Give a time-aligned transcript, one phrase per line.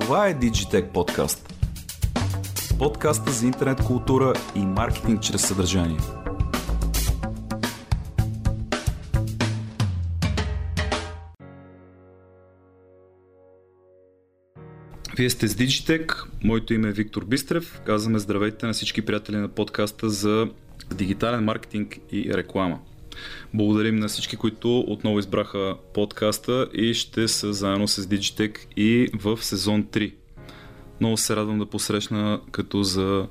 [0.00, 1.52] Това е Digitech Podcast.
[2.78, 5.98] Подкаста за интернет култура и маркетинг чрез съдържание.
[15.16, 17.80] Вие сте с Digitech, моето име е Виктор Бистрев.
[17.86, 20.48] Казваме здравейте на всички приятели на подкаста за
[20.94, 22.80] дигитален маркетинг и реклама.
[23.54, 29.44] Благодарим на всички, които отново избраха подкаста и ще са заедно с Digitech и в
[29.44, 30.12] сезон 3.
[31.00, 33.26] Много се радвам да посрещна като за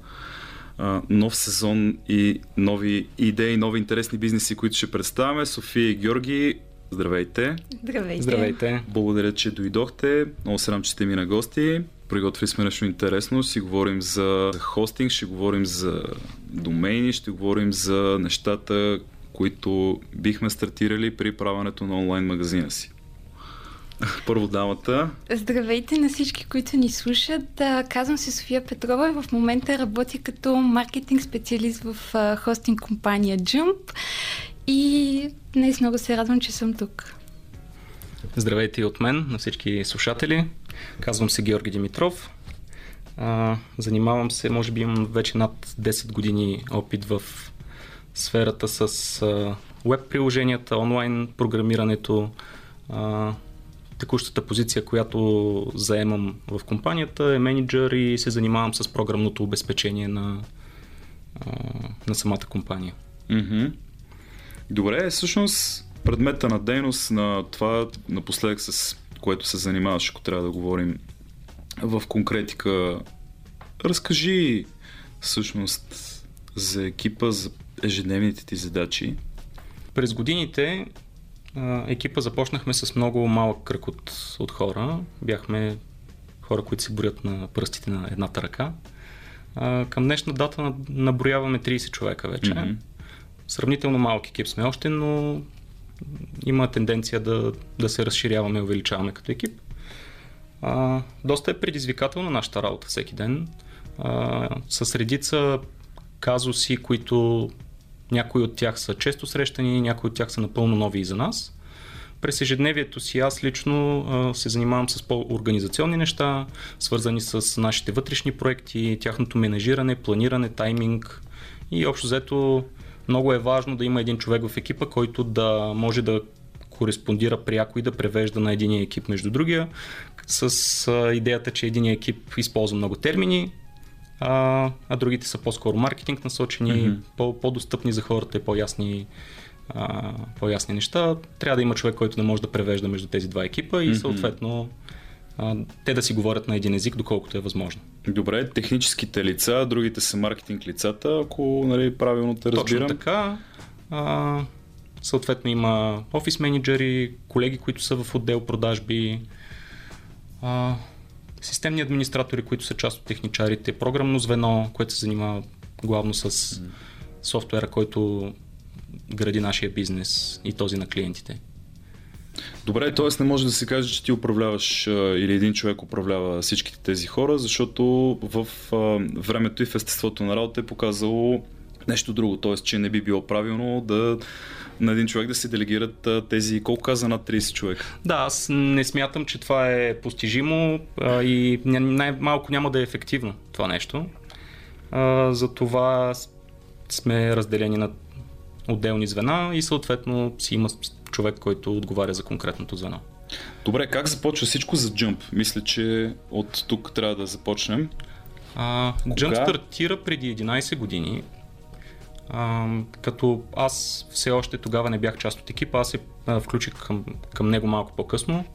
[0.78, 5.46] а, нов сезон и нови идеи, нови интересни бизнеси, които ще представяме.
[5.46, 6.60] София и Георги,
[6.92, 7.56] здравейте!
[7.84, 8.22] Здравейте!
[8.22, 8.84] Здравейте!
[8.88, 10.26] Благодаря, че дойдохте.
[10.46, 11.82] Много се радвам, че сте ми на гости.
[12.10, 13.44] Приготвили сме нещо интересно.
[13.44, 16.04] Си говорим за хостинг, ще говорим за
[16.50, 19.00] домейни, ще говорим за нещата,
[19.34, 22.92] които бихме стартирали при правенето на онлайн магазина си.
[24.28, 25.10] Първо дамата.
[25.32, 27.62] Здравейте на всички, които ни слушат.
[27.90, 31.96] Казвам се София Петрова и в момента работя като маркетинг специалист в
[32.38, 33.94] хостинг компания Jump
[34.68, 37.16] и днес много се радвам, че съм тук.
[38.36, 40.46] Здравейте и от мен на всички слушатели.
[41.00, 42.30] Казвам се Георги Димитров.
[43.18, 47.22] А, занимавам се, може би имам вече над 10 години опит в
[48.14, 49.22] сферата с
[49.86, 52.30] веб приложенията, онлайн програмирането.
[52.90, 53.34] А,
[53.98, 60.42] текущата позиция, която заемам в компанията е менеджер и се занимавам с програмното обезпечение на,
[62.08, 62.94] на самата компания.
[63.30, 63.74] Mm-hmm.
[64.70, 70.52] Добре, всъщност предмета на дейност на това напоследък с което се занимаваш, ако трябва да
[70.52, 71.00] говорим
[71.82, 73.00] в конкретика,
[73.86, 74.66] разкажи
[75.20, 76.20] всъщност
[76.56, 77.52] за екипа, за
[77.84, 79.16] ежедневните ти задачи?
[79.94, 80.86] През годините
[81.88, 85.00] екипа започнахме с много малък кръг от, от хора.
[85.22, 85.78] Бяхме
[86.42, 88.74] хора, които се борят на пръстите на едната ръка.
[89.56, 92.52] А, към днешна дата наброяваме 30 човека вече.
[92.52, 92.76] Mm-hmm.
[93.48, 95.42] Сравнително малък екип сме още, но
[96.46, 99.62] има тенденция да, да се разширяваме и увеличаваме като екип.
[100.62, 103.48] А, доста е предизвикателна нашата работа всеки ден.
[103.98, 105.60] А, с редица
[106.20, 107.50] казуси, които
[108.14, 111.58] някои от тях са често срещани, някои от тях са напълно нови и за нас.
[112.22, 116.46] През ежедневието си аз лично а, се занимавам с по-организационни неща,
[116.80, 121.22] свързани с нашите вътрешни проекти, тяхното менежиране, планиране, тайминг
[121.72, 122.64] и общо взето
[123.08, 126.22] много е важно да има един човек в екипа, който да може да
[126.70, 129.68] кореспондира пряко и да превежда на един екип между другия,
[130.28, 133.52] с а, идеята, че един екип използва много термини,
[134.26, 136.98] а, а другите са по-скоро маркетинг насочени, mm-hmm.
[137.18, 139.08] по- по-достъпни за хората и по-ясни,
[139.70, 141.16] а, по-ясни неща.
[141.40, 144.70] Трябва да има човек, който не може да превежда между тези два екипа и съответно
[145.38, 147.82] а, те да си говорят на един език, доколкото е възможно.
[148.08, 152.88] Добре, техническите лица, другите са маркетинг лицата, ако нали, правилно те разбирам.
[152.88, 153.38] Точно така.
[153.90, 154.40] А,
[155.02, 159.22] съответно има офис менеджери, колеги, които са в отдел продажби,
[160.42, 160.76] а,
[161.44, 165.44] системни администратори, които са част от техничарите, програмно звено, което се занимава
[165.84, 166.62] главно с
[167.24, 168.34] софтуера, който
[169.14, 171.40] гради нашия бизнес и този на клиентите.
[172.66, 173.24] Добре, т.е.
[173.24, 177.38] не може да се каже, че ти управляваш или един човек управлява всичките тези хора,
[177.38, 177.84] защото
[178.22, 178.48] в
[179.16, 181.44] времето и в естеството на работа е показало
[181.88, 182.56] нещо друго, т.е.
[182.56, 184.18] че не би било правилно да
[184.80, 187.98] на един човек да се делегират тези, колко каза, над 30 човека?
[188.06, 193.34] Да, аз не смятам, че това е постижимо а, и най-малко няма да е ефективно
[193.52, 194.06] това нещо.
[194.92, 196.14] А, затова
[196.90, 197.90] сме разделени на
[198.68, 200.70] отделни звена и съответно си има
[201.12, 203.00] човек, който отговаря за конкретното звено.
[203.66, 205.18] Добре, как започва всичко за Jump?
[205.34, 207.90] Мисля, че от тук трябва да започнем.
[208.56, 211.24] А, Jump стартира преди 11 години
[213.02, 216.00] като аз все още тогава не бях част от екипа, аз се
[216.42, 218.46] включих към, към него малко по-късно.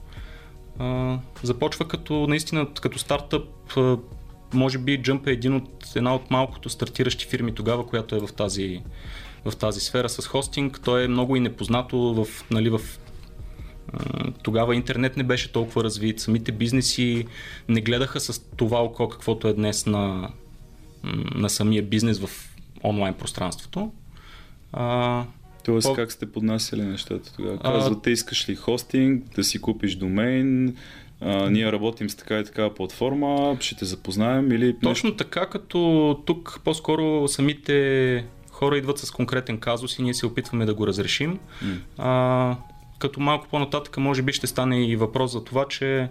[1.43, 3.49] Започва като наистина като стартъп,
[4.55, 8.33] може би Jump е един от, една от малкото стартиращи фирми тогава, която е в
[8.33, 8.83] тази,
[9.45, 10.81] в тази сфера с хостинг.
[10.85, 12.81] То е много и непознато в, нали, в
[14.43, 17.27] тогава интернет не беше толкова развит, самите бизнеси
[17.69, 20.31] не гледаха с това око, каквото е днес на,
[21.35, 23.93] на самия бизнес в онлайн пространството.
[24.73, 25.25] А,
[25.65, 25.95] Тоест по...
[25.95, 27.59] как сте поднасяли нещата тогава?
[27.59, 30.77] Казвате, искаш ли хостинг, да си купиш домейн,
[31.21, 34.77] а, ние работим с така и така платформа, ще те запознаем или...
[34.83, 40.67] Точно така, като тук по-скоро самите хора идват с конкретен казус и ние се опитваме
[40.67, 41.39] да го разрешим.
[41.65, 41.79] Mm.
[41.99, 42.57] А,
[42.99, 46.09] като малко по-нататък може би ще стане и въпрос за това, че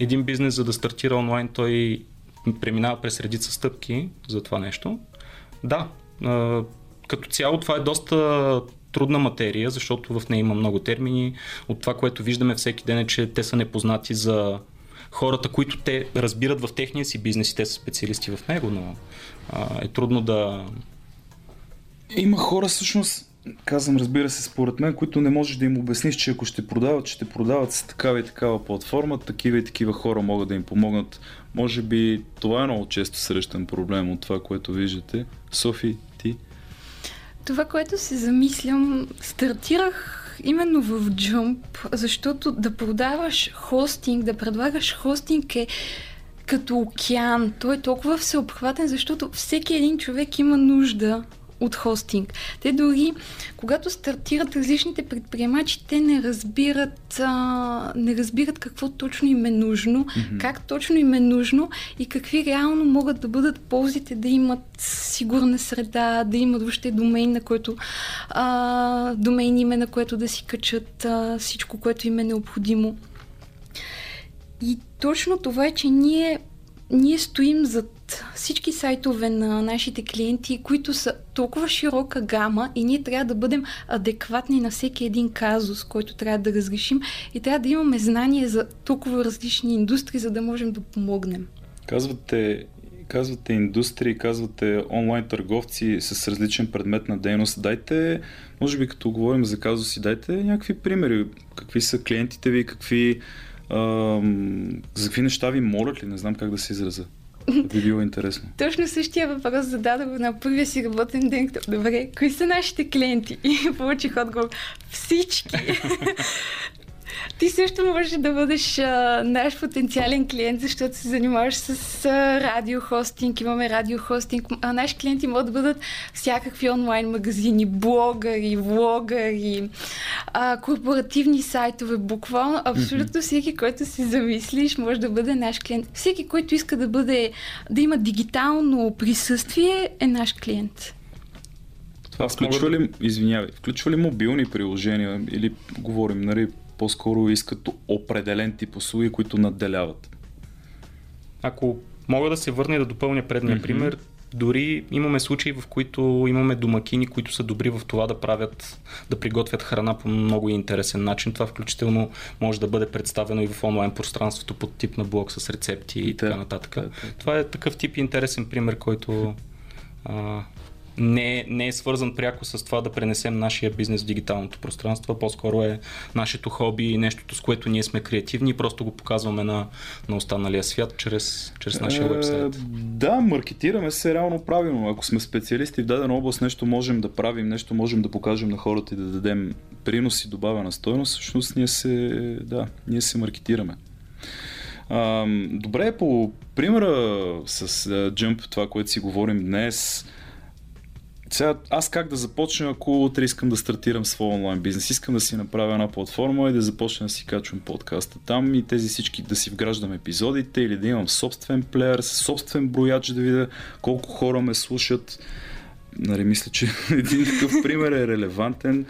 [0.00, 2.02] един бизнес, за да стартира онлайн, той
[2.60, 4.98] преминава през редица стъпки за това нещо.
[5.64, 5.88] Да,
[7.08, 8.62] като цяло това е доста
[8.92, 11.34] трудна материя, защото в нея има много термини.
[11.68, 14.58] От това, което виждаме всеки ден е, че те са непознати за
[15.10, 18.96] хората, които те разбират в техния си бизнес и те са специалисти в него, но
[19.82, 20.66] е трудно да...
[22.16, 23.30] Има хора всъщност,
[23.64, 27.06] казвам, разбира се, според мен, които не можеш да им обясниш, че ако ще продават,
[27.06, 31.20] ще продават с такава и такава платформа, такива и такива хора могат да им помогнат.
[31.54, 35.26] Може би това е много често срещан проблем от това, което виждате.
[35.52, 36.36] Софи, ти?
[37.44, 45.56] Това, което се замислям, стартирах именно в Jump, защото да продаваш хостинг, да предлагаш хостинг
[45.56, 45.66] е
[46.46, 47.52] като океан.
[47.58, 51.24] Той е толкова всеобхватен, защото всеки един човек има нужда
[51.60, 52.34] от хостинг.
[52.60, 53.12] Те дори,
[53.56, 60.04] когато стартират различните предприемачи, те не разбират, а, не разбират какво точно им е нужно,
[60.04, 60.38] mm-hmm.
[60.38, 65.58] как точно им е нужно и какви реално могат да бъдат ползите да имат сигурна
[65.58, 67.76] среда, да имат въобще домейн, на който
[68.28, 72.96] а, домейн име, на което да си качат а, всичко, което им е необходимо.
[74.62, 76.38] И точно това е, че ние
[76.94, 83.02] ние стоим зад всички сайтове на нашите клиенти, които са толкова широка гама и ние
[83.02, 87.00] трябва да бъдем адекватни на всеки един казус, който трябва да разрешим
[87.34, 91.46] и трябва да имаме знание за толкова различни индустрии, за да можем да помогнем.
[91.86, 92.66] Казвате,
[93.08, 97.62] казвате индустрии, казвате онлайн търговци с различен предмет на дейност.
[97.62, 98.20] Дайте,
[98.60, 101.26] може би като говорим за казуси, дайте някакви примери.
[101.54, 103.20] Какви са клиентите ви, какви
[104.94, 106.06] за какви неща ви молят ли?
[106.06, 107.04] Не знам как да се израза.
[107.64, 108.48] Би било интересно.
[108.58, 111.50] Точно същия въпрос зададох на първия си работен ден.
[111.68, 113.38] Добре, кои са нашите клиенти?
[113.44, 114.48] И получих отговор.
[114.90, 115.56] Всички.
[117.38, 123.40] Ти също можеш да бъдеш а, наш потенциален клиент, защото се занимаваш с а, радиохостинг.
[123.40, 124.46] Имаме радиохостинг.
[124.62, 125.76] А наши клиенти могат да бъдат
[126.14, 129.70] всякакви онлайн магазини, блогъри, влогъри,
[130.26, 131.96] а, корпоративни сайтове.
[131.96, 135.88] Буквално абсолютно всеки, който си замислиш, може да бъде наш клиент.
[135.94, 137.32] Всеки, който иска да бъде,
[137.70, 140.94] да има дигитално присъствие, е наш клиент.
[142.10, 148.76] Това включва ли, извинявай, включва ли мобилни приложения или говорим, нали, по-скоро искат определен тип
[148.76, 150.10] услуги, които надделяват.
[151.42, 151.78] Ако
[152.08, 153.62] мога да се върна и да допълня предния mm-hmm.
[153.62, 153.98] пример,
[154.34, 158.80] дори имаме случаи, в които имаме домакини, които са добри в това да правят,
[159.10, 161.32] да приготвят храна по много интересен начин.
[161.32, 162.10] Това включително
[162.40, 166.10] може да бъде представено и в онлайн пространството под тип на блог с рецепти и,
[166.10, 166.74] и така нататък.
[166.74, 167.12] Да, да, да.
[167.18, 169.34] Това е такъв тип интересен пример, който
[170.04, 170.42] а,
[170.98, 175.62] не, не е свързан пряко с това да пренесем нашия бизнес в дигиталното пространство, по-скоро
[175.62, 175.80] е
[176.14, 179.66] нашето хоби и нещото, с което ние сме креативни и просто го показваме на,
[180.08, 182.54] на останалия свят чрез, чрез нашия вебсайт.
[182.54, 184.88] Е, да, маркетираме се реално правилно.
[184.88, 188.56] Ако сме специалисти в дадена област, нещо можем да правим, нещо можем да покажем на
[188.56, 189.54] хората и да дадем
[189.84, 192.08] принос и добавена стойност, всъщност ние се,
[192.42, 193.74] да, ние се маркетираме.
[195.50, 196.86] добре, по примера
[197.46, 197.68] с
[198.10, 200.06] Jump, това, което си говорим днес,
[201.34, 204.90] сега, аз как да започна, ако утре искам да стартирам своя онлайн бизнес?
[204.90, 208.62] Искам да си направя една платформа и да започна да си качвам подкаста там и
[208.62, 213.48] тези всички да си вграждам епизодите или да имам собствен плеер, собствен брояч да видя
[213.82, 215.18] колко хора ме слушат.
[215.98, 218.86] Нали, мисля, че един такъв пример е релевантен.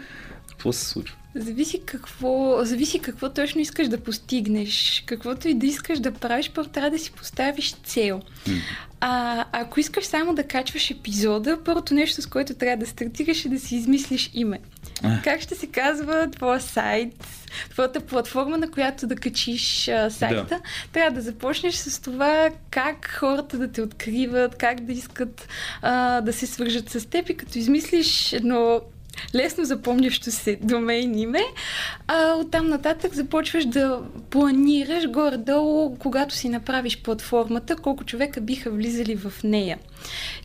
[0.49, 1.17] Какво се случва?
[1.35, 5.03] Зависи какво, зависи какво точно искаш да постигнеш.
[5.05, 8.21] Каквото и да искаш да правиш, първо трябва да си поставиш цел.
[9.01, 13.49] А ако искаш само да качваш епизода, първото нещо, с което трябва да стартираш е
[13.49, 14.59] да си измислиш име.
[15.03, 15.21] А.
[15.21, 17.27] Как ще се казва твоя сайт,
[17.69, 20.45] твоята платформа, на която да качиш а, сайта?
[20.49, 20.59] Да.
[20.91, 25.47] Трябва да започнеш с това как хората да те откриват, как да искат
[25.81, 28.81] а, да се свържат с теб и като измислиш едно
[29.35, 31.43] лесно запомнящо се домейн име,
[32.07, 39.15] а оттам нататък започваш да планираш горе-долу, когато си направиш платформата, колко човека биха влизали
[39.15, 39.77] в нея.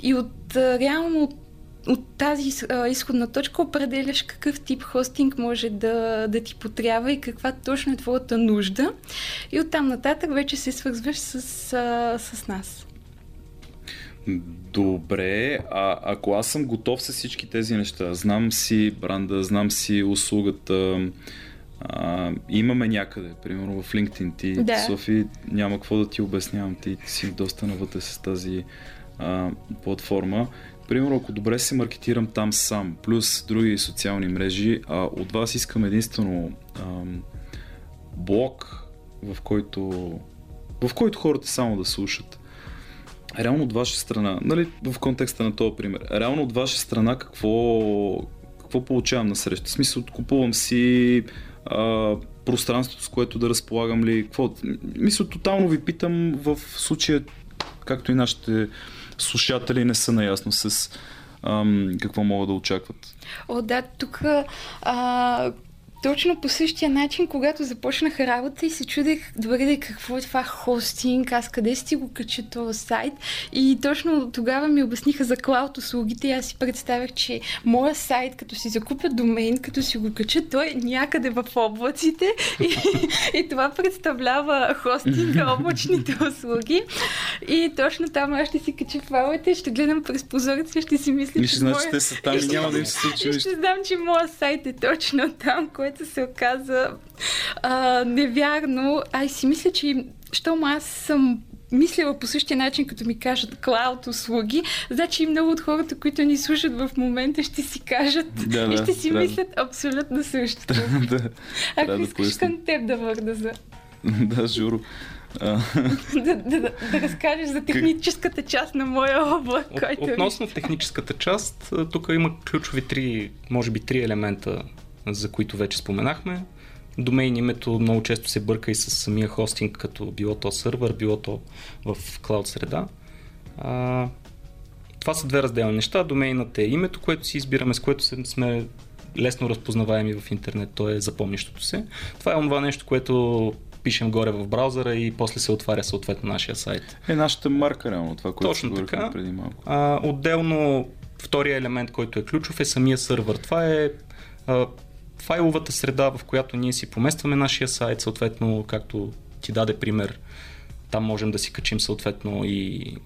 [0.02, 1.28] И от реално
[1.86, 7.20] от тази а, изходна точка определяш какъв тип хостинг може да, да ти потрябва и
[7.20, 8.92] каква точно е твоята нужда.
[9.52, 11.40] И оттам нататък вече се свързваш с,
[12.18, 12.86] с нас.
[14.72, 20.02] Добре, а ако аз съм готов с всички тези неща, знам си бранда, знам си
[20.02, 21.08] услугата,
[21.80, 24.78] а, имаме някъде, примерно в LinkedIn, ти, да.
[24.78, 28.64] Софи, няма какво да ти обяснявам, ти, си доста навътре с тази
[29.18, 29.50] а,
[29.82, 30.48] платформа.
[30.88, 35.84] Примерно, ако добре се маркетирам там сам, плюс други социални мрежи, а от вас искам
[35.84, 36.82] единствено а,
[38.16, 38.86] блог,
[39.22, 39.82] в който,
[40.84, 42.39] в който хората само да слушат.
[43.38, 48.22] Реално от ваша страна, нали, в контекста на този пример, реално от ваша страна какво,
[48.60, 49.66] какво получавам на среща?
[49.66, 51.24] В смисъл, купувам си
[51.66, 54.54] а, пространството, с което да разполагам ли, какво?
[54.96, 57.22] Мисля, тотално ви питам в случая,
[57.84, 58.68] както и нашите
[59.18, 60.90] слушатели не са наясно с
[61.42, 63.14] ам, какво могат да очакват.
[63.48, 64.22] О, да, тук
[64.82, 65.52] а,
[66.02, 70.42] точно по същия начин, когато започнах работа и се чудех, добре, да какво е това
[70.42, 73.12] хостинг, аз къде си го кача този сайт.
[73.52, 78.36] И точно тогава ми обясниха за клауд услугите и аз си представях, че моя сайт,
[78.36, 82.76] като си закупя домейн, като си го кача, той е някъде в облаците и,
[83.38, 86.82] и това представлява хостинга, облачните услуги.
[87.48, 91.40] И точно там аз ще си кача файлите, ще гледам през прозореца, ще си мисля,
[91.40, 93.28] и ще значи, че те са там и няма да им се случи.
[93.28, 96.90] И ще знам, че моят сайт е точно там, което което се оказа
[97.62, 99.02] а, невярно.
[99.12, 101.42] Ай си мисля, че щом аз съм
[101.72, 106.22] мислила по същия начин, като ми кажат клауд услуги, значи и много от хората, които
[106.22, 109.26] ни слушат в момента, ще си кажат да, да, и ще си трябва.
[109.26, 110.74] мислят абсолютно същото.
[111.08, 111.28] да,
[111.76, 113.52] Ако да искаш към теб да върна за...
[114.04, 114.80] да, Журо.
[115.40, 115.62] да,
[116.14, 119.66] да, да, да разкажеш за техническата част на моя облак.
[119.70, 124.62] От, който е относно техническата част, тук има ключови три, може би три елемента,
[125.06, 126.44] за които вече споменахме.
[126.98, 131.16] Домейн името много често се бърка и с самия хостинг, като било то сървър, било
[131.16, 131.40] то
[131.84, 132.86] в клауд среда.
[133.58, 134.08] А,
[135.00, 136.04] това са две разделни неща.
[136.04, 138.66] Домейнът е името, което си избираме, с което сме
[139.18, 141.84] лесно разпознаваеми в интернет, то е запомнящото се.
[142.18, 146.56] Това е това нещо, което пишем горе в браузъра и после се отваря съответно нашия
[146.56, 146.96] сайт.
[147.08, 149.10] Е нашата марка, реално, това, което Точно така.
[149.12, 149.62] преди малко.
[149.66, 150.88] А, отделно,
[151.22, 153.36] втория елемент, който е ключов е самия сървър.
[153.36, 153.90] Това е
[154.46, 154.66] а,
[155.22, 160.18] файловата среда, в която ние си поместваме нашия сайт, съответно, както ти даде пример,
[160.90, 162.96] там можем да си качим съответно и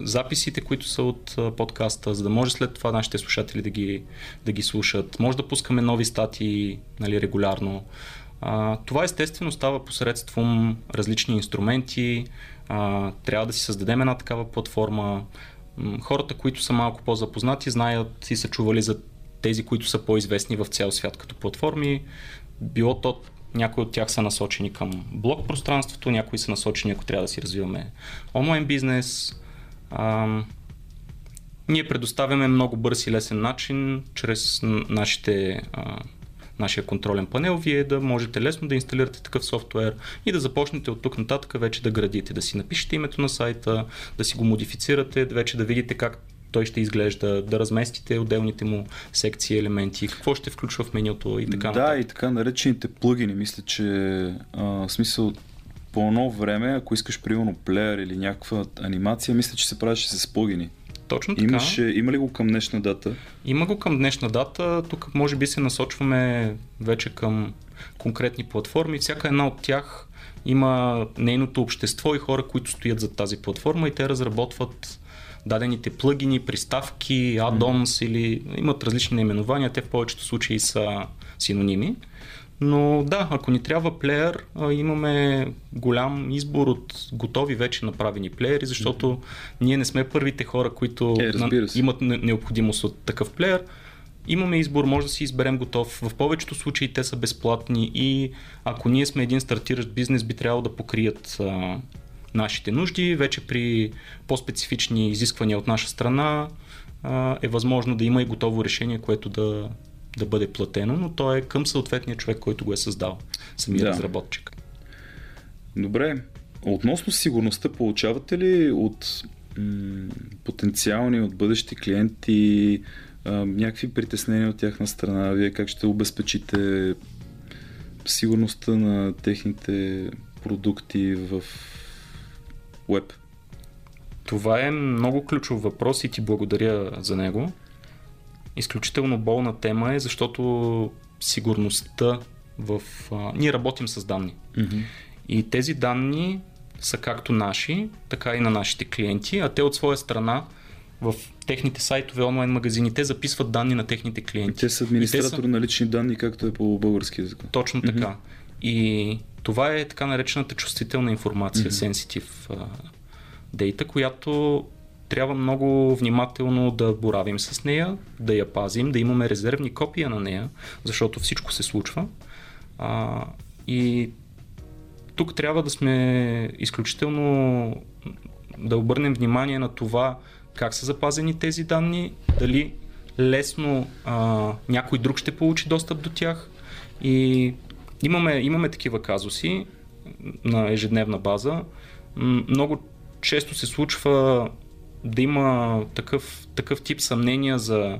[0.00, 4.02] записите, които са от подкаста, за да може след това нашите слушатели да ги,
[4.44, 5.20] да ги слушат.
[5.20, 7.84] Може да пускаме нови статии нали, регулярно.
[8.40, 12.24] А, това естествено става посредством различни инструменти.
[12.68, 15.24] А, трябва да си създадем една такава платформа.
[16.00, 18.98] Хората, които са малко по-запознати, знаят и са чували за
[19.44, 22.02] тези, които са по-известни в цял свят като платформи.
[22.60, 23.20] Било то
[23.54, 27.42] някои от тях са насочени към блок пространството, някои са насочени, ако трябва да си
[27.42, 27.90] развиваме
[28.34, 29.34] онлайн бизнес.
[29.90, 30.26] А,
[31.68, 35.98] ние предоставяме много бърз и лесен начин, чрез нашите, а,
[36.58, 39.94] нашия контролен панел, вие да можете лесно да инсталирате такъв софтуер
[40.26, 43.84] и да започнете от тук нататък вече да градите, да си напишете името на сайта,
[44.18, 48.86] да си го модифицирате, вече да видите как той ще изглежда, да разместите отделните му
[49.12, 52.04] секции, елементи, какво ще включва в менюто и така Да, нататък.
[52.04, 53.34] и така наречените плъгини.
[53.34, 53.84] Мисля, че
[54.52, 55.32] а, смисъл
[55.92, 60.26] по едно време, ако искаш примерно плеер или някаква анимация, мисля, че се правеше с
[60.26, 60.68] плъгини.
[61.08, 61.44] Точно така.
[61.48, 63.14] Имаше, има ли го към днешна дата?
[63.44, 64.82] Има го към днешна дата.
[64.88, 67.54] Тук може би се насочваме вече към
[67.98, 68.98] конкретни платформи.
[68.98, 70.08] Всяка една от тях
[70.46, 75.00] има нейното общество и хора, които стоят за тази платформа и те разработват
[75.46, 81.06] дадените плъгини, приставки, add-ons или имат различни наименования, те в повечето случаи са
[81.38, 81.96] синоними.
[82.60, 89.06] Но да, ако ни трябва плеер, имаме голям избор от готови вече направени плеери, защото
[89.06, 89.54] mm-hmm.
[89.60, 91.32] ние не сме първите хора, които е,
[91.74, 93.62] имат необходимост от такъв плеер.
[94.28, 96.00] Имаме избор, може да си изберем готов.
[96.02, 98.30] В повечето случаи те са безплатни и
[98.64, 101.78] ако ние сме един стартиращ бизнес, би трябвало да покрият а,
[102.34, 103.14] нашите нужди.
[103.14, 103.92] Вече при
[104.26, 106.48] по-специфични изисквания от наша страна
[107.42, 109.70] е възможно да има и готово решение, което да,
[110.18, 113.18] да бъде платено, но то е към съответния човек, който го е създал,
[113.56, 113.90] самия да.
[113.90, 114.50] разработчик.
[115.76, 116.22] Добре.
[116.62, 119.22] Относно сигурността, получавате ли от
[119.58, 120.08] м-
[120.44, 122.82] потенциални, от бъдещи клиенти
[123.24, 125.30] а, някакви притеснения от тяхна страна?
[125.30, 126.94] Вие как ще обезпечите
[128.06, 130.10] сигурността на техните
[130.42, 131.42] продукти в
[132.90, 133.12] Web?
[134.24, 137.52] Това е много ключов въпрос и ти благодаря за него.
[138.56, 142.18] Изключително болна тема е, защото сигурността
[142.58, 142.82] в...
[143.12, 144.34] А, ние работим с данни.
[144.56, 144.82] Mm-hmm.
[145.28, 146.40] И тези данни
[146.78, 150.44] са както наши, така и на нашите клиенти, а те от своя страна
[151.00, 151.14] в
[151.46, 154.60] техните сайтове, онлайн магазини, те записват данни на техните клиенти.
[154.60, 155.48] Те са администратор са...
[155.48, 157.44] на лични данни, както е по български язик.
[157.52, 157.98] Точно така.
[157.98, 158.43] Mm-hmm.
[158.64, 161.92] И това е така наречената чувствителна информация, mm-hmm.
[161.92, 162.66] sensitive
[163.54, 164.64] дейта, която
[165.08, 170.20] трябва много внимателно да боравим с нея, да я пазим, да имаме резервни копия на
[170.20, 170.48] нея,
[170.84, 172.06] защото всичко се случва.
[172.78, 173.24] А,
[173.66, 174.10] и
[175.16, 177.76] тук трябва да сме изключително
[178.58, 180.18] да обърнем внимание на това
[180.54, 182.72] как са запазени тези данни, дали
[183.18, 186.50] лесно а, някой друг ще получи достъп до тях
[187.02, 187.54] и
[188.02, 189.66] имаме, имаме такива казуси
[190.44, 191.62] на ежедневна база.
[192.48, 192.78] Много
[193.20, 194.48] често се случва
[195.04, 197.98] да има такъв, такъв тип съмнения за,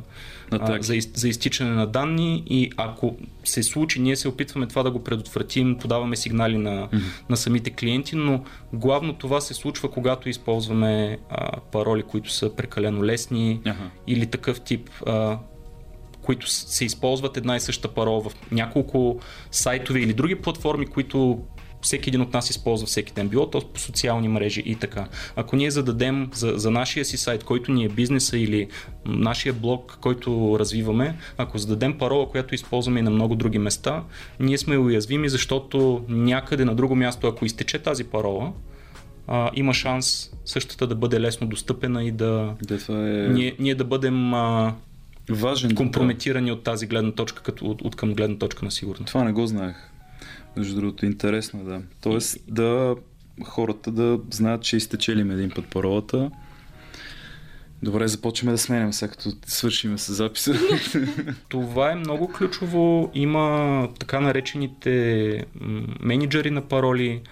[0.51, 4.91] а, за, за изтичане на данни и ако се случи, ние се опитваме това да
[4.91, 7.03] го предотвратим, подаваме сигнали на, mm-hmm.
[7.31, 13.05] на самите клиенти, но главно това се случва, когато използваме а, пароли, които са прекалено
[13.05, 13.75] лесни uh-huh.
[14.07, 15.39] или такъв тип а,
[16.25, 21.39] които се използват една и съща парола в няколко сайтове или други платформи, които
[21.85, 25.09] всеки един от нас използва всеки ден, било то по социални мрежи и така.
[25.37, 28.69] Ако ние зададем за, за нашия си сайт, който ни е бизнеса или
[29.07, 34.05] нашия блог, който развиваме, ако зададем парола, която използваме и на много други места,
[34.41, 38.53] ние сме уязвими, защото някъде на друго място, ако изтече тази парола,
[39.27, 43.29] а, има шанс същата да бъде лесно достъпена и да, да е...
[43.29, 44.75] ние, ние да бъдем а,
[45.31, 46.53] Важен, компрометирани да.
[46.53, 49.07] от тази гледна точка, като от, от към гледна точка на сигурност.
[49.07, 49.77] Това не го знаех.
[50.57, 51.83] Между другото, интересно, да.
[52.01, 52.97] Тоест да
[53.45, 56.31] хората да знаят, че изтечелим един път паролата.
[57.83, 60.55] Добре, започваме да сменяме сега като свършим с записа.
[61.49, 63.11] Това е много ключово.
[63.15, 65.45] Има така наречените
[66.01, 67.23] менеджери на пароли.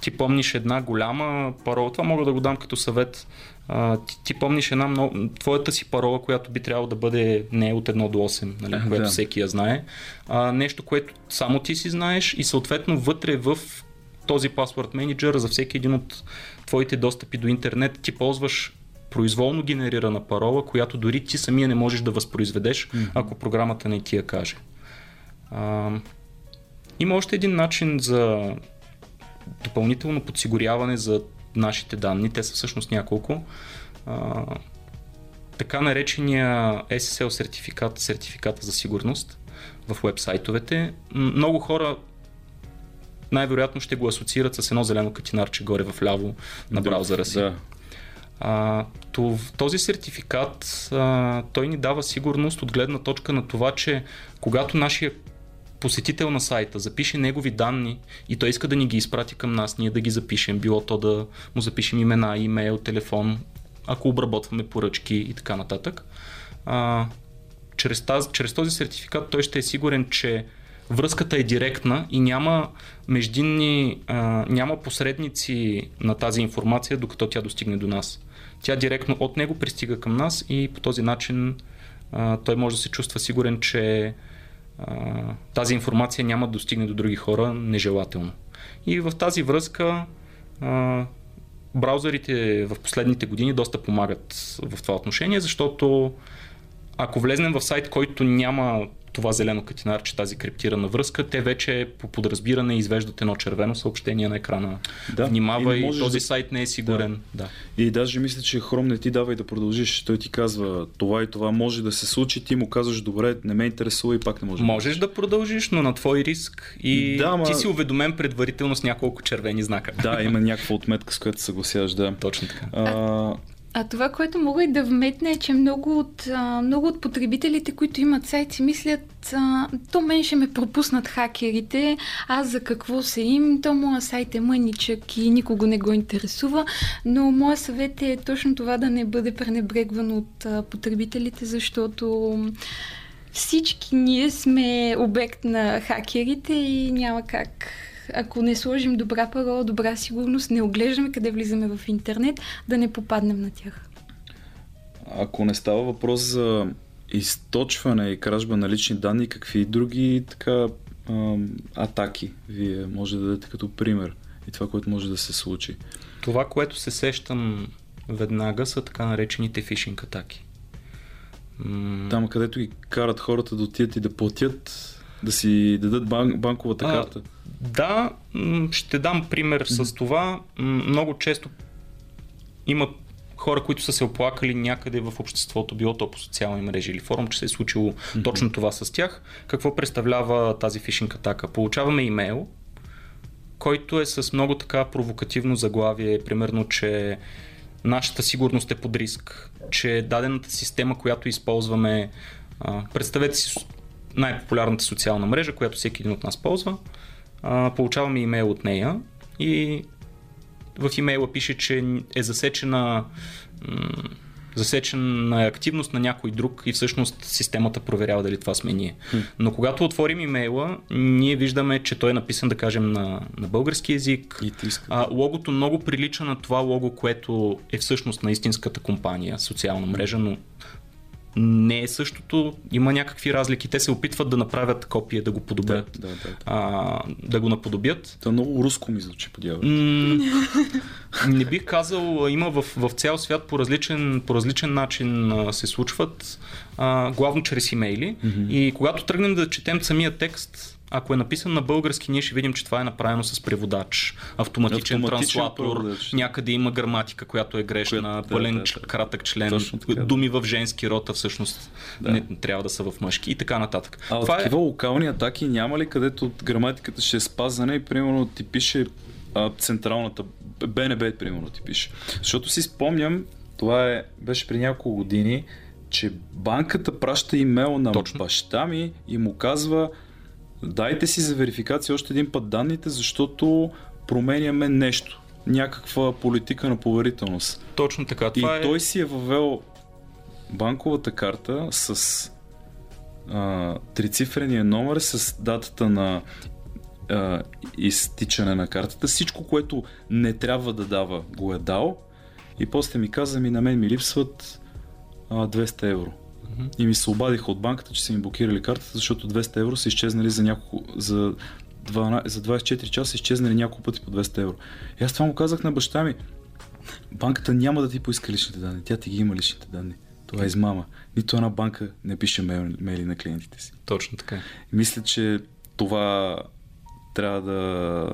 [0.00, 1.92] Ти помниш една голяма парола.
[1.92, 3.26] Това мога да го дам като съвет.
[3.68, 7.72] А, ти, ти помниш една много, твоята си парола, която би трябвало да бъде не
[7.72, 9.08] от 1 до 8, нали, а, което да.
[9.08, 9.84] всеки я знае.
[10.28, 13.58] А, нещо, което само ти си знаеш и съответно вътре в
[14.26, 16.22] този паспорт менеджер за всеки един от
[16.66, 18.72] твоите достъпи до интернет ти ползваш
[19.10, 23.10] произволно генерирана парола, която дори ти самия не можеш да възпроизведеш, mm-hmm.
[23.14, 24.56] ако програмата не ти я каже.
[25.50, 25.90] А,
[27.00, 28.50] има още един начин за
[29.64, 31.22] допълнително подсигуряване за
[31.58, 32.30] нашите данни.
[32.30, 33.44] Те са всъщност няколко.
[34.06, 34.44] А,
[35.58, 36.46] така наречения
[36.90, 39.38] SSL сертификат, сертификата за сигурност
[39.88, 40.94] в вебсайтовете.
[41.14, 41.96] Много хора
[43.32, 46.34] най-вероятно ще го асоциират с едно зелено катинарче горе в ляво
[46.70, 47.38] на браузъра си.
[47.38, 47.54] Да.
[48.40, 48.84] А,
[49.56, 54.04] този сертификат а, той ни дава сигурност от гледна точка на това, че
[54.40, 55.12] когато нашия
[55.80, 59.78] посетител на сайта запише негови данни и той иска да ни ги изпрати към нас,
[59.78, 63.38] ние да ги запишем, било то да му запишем имена, имейл, телефон,
[63.86, 66.04] ако обработваме поръчки и така нататък.
[66.66, 67.06] А,
[67.76, 70.44] чрез, тази, чрез този сертификат той ще е сигурен, че
[70.90, 72.68] връзката е директна и няма
[73.08, 78.20] междинни, а, няма посредници на тази информация, докато тя достигне до нас.
[78.62, 81.56] Тя директно от него пристига към нас и по този начин
[82.12, 84.14] а, той може да се чувства сигурен, че
[85.54, 88.32] тази информация няма да достигне до други хора нежелателно.
[88.86, 90.04] И в тази връзка
[90.60, 91.04] а,
[91.74, 96.12] браузърите в последните години доста помагат в това отношение, защото
[96.96, 102.08] ако влезнем в сайт, който няма това зелено катинарче, тази криптирана връзка, те вече по
[102.08, 104.78] подразбиране извеждат едно червено съобщение на екрана.
[105.16, 106.20] Да, Внимавай, и този да...
[106.20, 107.20] сайт не е сигурен.
[107.34, 107.44] Да.
[107.44, 107.82] да.
[107.82, 110.02] И даже мисля, че Хром не ти дава и да продължиш.
[110.02, 113.54] Той ти казва това и това може да се случи, ти му казваш добре, не
[113.54, 114.62] ме интересува и пак не може.
[114.62, 117.44] Можеш да, да продължиш, но на твой риск и да, ма...
[117.44, 119.92] ти си уведомен предварително с няколко червени знака.
[120.02, 122.14] Да, има някаква отметка, с която съгласяваш, да.
[122.20, 122.66] Точно така.
[122.72, 123.34] А,
[123.80, 126.28] а това, което мога и да вметна е, че много от,
[126.62, 129.34] много от потребителите, които имат сайт, си мислят,
[129.92, 131.96] то мен ще ме пропуснат хакерите,
[132.28, 136.64] аз за какво се им, то моя сайт е мъничък и никого не го интересува,
[137.04, 142.36] но моя съвет е точно това да не бъде пренебрегван от потребителите, защото
[143.32, 147.66] всички ние сме обект на хакерите и няма как
[148.14, 152.92] ако не сложим добра парола, добра сигурност, не оглеждаме къде влизаме в интернет, да не
[152.92, 153.88] попаднем на тях.
[155.10, 156.66] Ако не става въпрос за
[157.12, 160.66] източване и кражба на лични данни, какви други така
[161.74, 164.14] атаки вие може да дадете като пример
[164.48, 165.76] и това, което може да се случи?
[166.20, 167.68] Това, което се сещам
[168.08, 170.44] веднага са така наречените фишинг атаки.
[172.10, 174.70] Там, където ги карат хората да отидат и да платят,
[175.22, 177.22] да си дадат бан, банковата а, карта.
[177.60, 178.10] Да,
[178.70, 180.40] ще дам пример с това.
[180.58, 181.50] Много често
[182.66, 182.88] има
[183.36, 187.26] хора, които са се оплакали някъде в обществото, било то по социални мрежи или форум,
[187.26, 188.24] че се е случило mm-hmm.
[188.24, 189.22] точно това с тях.
[189.46, 191.48] Какво представлява тази фишинг атака?
[191.48, 192.46] Получаваме имейл,
[193.58, 197.18] който е с много така провокативно заглавие, примерно, че
[197.84, 202.10] нашата сигурност е под риск, че дадената система, която използваме,
[202.94, 203.66] представете си
[204.16, 206.76] най-популярната социална мрежа, която всеки един от нас ползва,
[207.76, 209.00] получаваме имейл от нея,
[209.38, 209.82] и
[210.78, 211.84] в имейла пише, че
[212.16, 213.04] е засечена
[214.58, 218.94] засечена е активност на някой друг и всъщност системата проверява дали това сме ние.
[219.38, 223.92] Но когато отворим имейла, ние виждаме, че той е написан, да кажем, на, на български
[223.92, 224.40] язик.
[224.42, 224.52] И
[224.88, 230.18] а, логото много прилича на това лого, което е всъщност на истинската компания, социална мрежа,
[230.18, 230.36] но
[231.38, 233.68] не е същото, има някакви разлики.
[233.68, 236.36] Те се опитват да направят копия, да го подобрят, да, да, да, да.
[236.46, 238.16] А, да го наподобят.
[238.20, 239.40] Това много руско ми звучи по
[241.28, 245.66] Не бих казал, има в, в цял свят по различен, по различен начин а, се
[245.66, 246.40] случват,
[246.76, 248.16] а, главно чрез имейли.
[248.24, 248.50] Mm-hmm.
[248.50, 252.52] И когато тръгнем да четем самия текст, ако е написан на български, ние ще видим,
[252.52, 256.12] че това е направено с преводач, автоматичен, автоматичен транслатор, преводач.
[256.12, 260.42] някъде има граматика, която е грешна, Кое, пълен да, да, кратък член, така, думи в
[260.44, 261.70] женски рота всъщност
[262.00, 262.10] да.
[262.10, 263.98] не трябва да са в мъжки и така нататък.
[264.10, 264.38] А това е...
[264.38, 268.86] такива локални атаки няма ли, където граматиката ще е спазана и примерно ти пише
[269.34, 270.24] а, централната
[270.66, 271.90] БНБ, примерно ти пише.
[272.18, 273.24] Защото си спомням,
[273.56, 275.44] това е, беше при няколко години,
[275.90, 278.18] че банката праща имейл на Точно.
[278.18, 279.90] баща ми и му казва
[280.62, 283.70] Дайте си за верификация още един път данните, защото
[284.06, 285.22] променяме нещо.
[285.46, 287.66] Някаква политика на поверителност.
[287.74, 288.30] Точно така.
[288.30, 288.62] Това и е...
[288.62, 289.60] той си е въвел
[290.50, 292.30] банковата карта с
[293.30, 296.22] а, трицифрения номер с датата на
[297.10, 297.42] а,
[297.78, 299.06] изтичане на картата.
[299.06, 301.98] Всичко, което не трябва да дава, го е дал.
[302.60, 304.60] И после ми каза, ми на мен ми липсват
[305.30, 306.12] а, 200 евро.
[306.78, 309.88] И ми се обадиха от банката, че са ми блокирали картата, защото 200 евро са
[309.88, 311.34] изчезнали за, няколко, за,
[311.84, 314.54] 12, за 24 часа, изчезнали няколко пъти по 200 евро.
[315.00, 316.14] И аз това му казах на баща ми.
[317.12, 319.94] Банката няма да ти поиска личните данни, тя ти ги има личните данни.
[320.26, 320.84] Това е измама.
[321.16, 322.42] Нито една банка не пише
[322.80, 323.72] мейли на клиентите си.
[323.84, 324.36] Точно така.
[324.72, 325.40] И мисля, че
[325.76, 326.36] това
[327.14, 328.10] трябва да,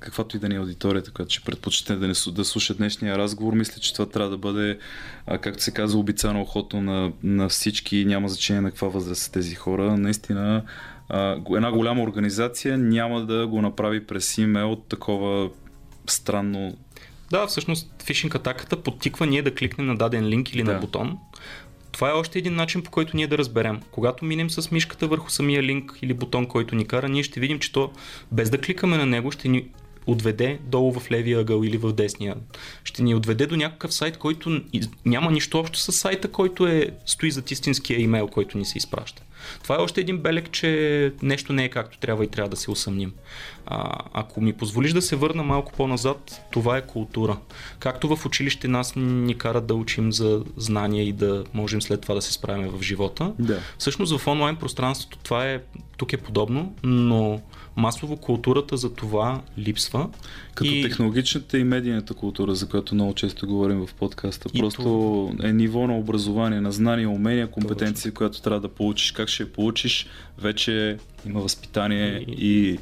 [0.00, 3.52] каквато и да ни е аудиторията, която ще предпочете да, не, да слуша днешния разговор,
[3.52, 4.78] мисля, че това трябва да бъде,
[5.26, 9.32] а, както се казва, обицано охото на, на всички, няма значение на каква възраст са
[9.32, 9.96] тези хора.
[9.96, 10.62] Наистина,
[11.08, 15.50] а, една голяма организация няма да го направи през имейл такова
[16.06, 16.76] странно
[17.30, 20.72] да, всъщност фишинг атаката подтиква ние да кликнем на даден линк или да.
[20.72, 21.18] на бутон.
[21.92, 23.80] Това е още един начин по който ние да разберем.
[23.90, 27.58] Когато минем с мишката върху самия линк или бутон, който ни кара, ние ще видим,
[27.58, 27.92] че то
[28.32, 29.66] без да кликаме на него ще ни
[30.08, 32.36] отведе долу в левия ъгъл или в десния.
[32.84, 34.60] Ще ни отведе до някакъв сайт, който
[35.04, 39.22] няма нищо общо с сайта, който е, стои зад истинския имейл, който ни се изпраща.
[39.62, 42.70] Това е още един белег, че нещо не е както трябва и трябва да се
[42.70, 43.12] усъмним.
[43.66, 47.36] А, ако ми позволиш да се върна малко по-назад, това е култура.
[47.78, 52.14] Както в училище нас ни карат да учим за знания и да можем след това
[52.14, 53.60] да се справим в живота, да.
[53.78, 55.60] всъщност в онлайн пространството това е,
[55.96, 57.40] тук е подобно, но
[57.76, 60.08] масово културата за това липсва.
[60.54, 60.82] Като и...
[60.82, 65.48] технологичната и медийната култура, за която много често говорим в подкаста, и просто това...
[65.48, 69.12] е ниво на образование, на знания, умения, компетенции, която трябва да получиш.
[69.12, 70.06] Как ще я получиш,
[70.38, 72.78] вече има възпитание и, и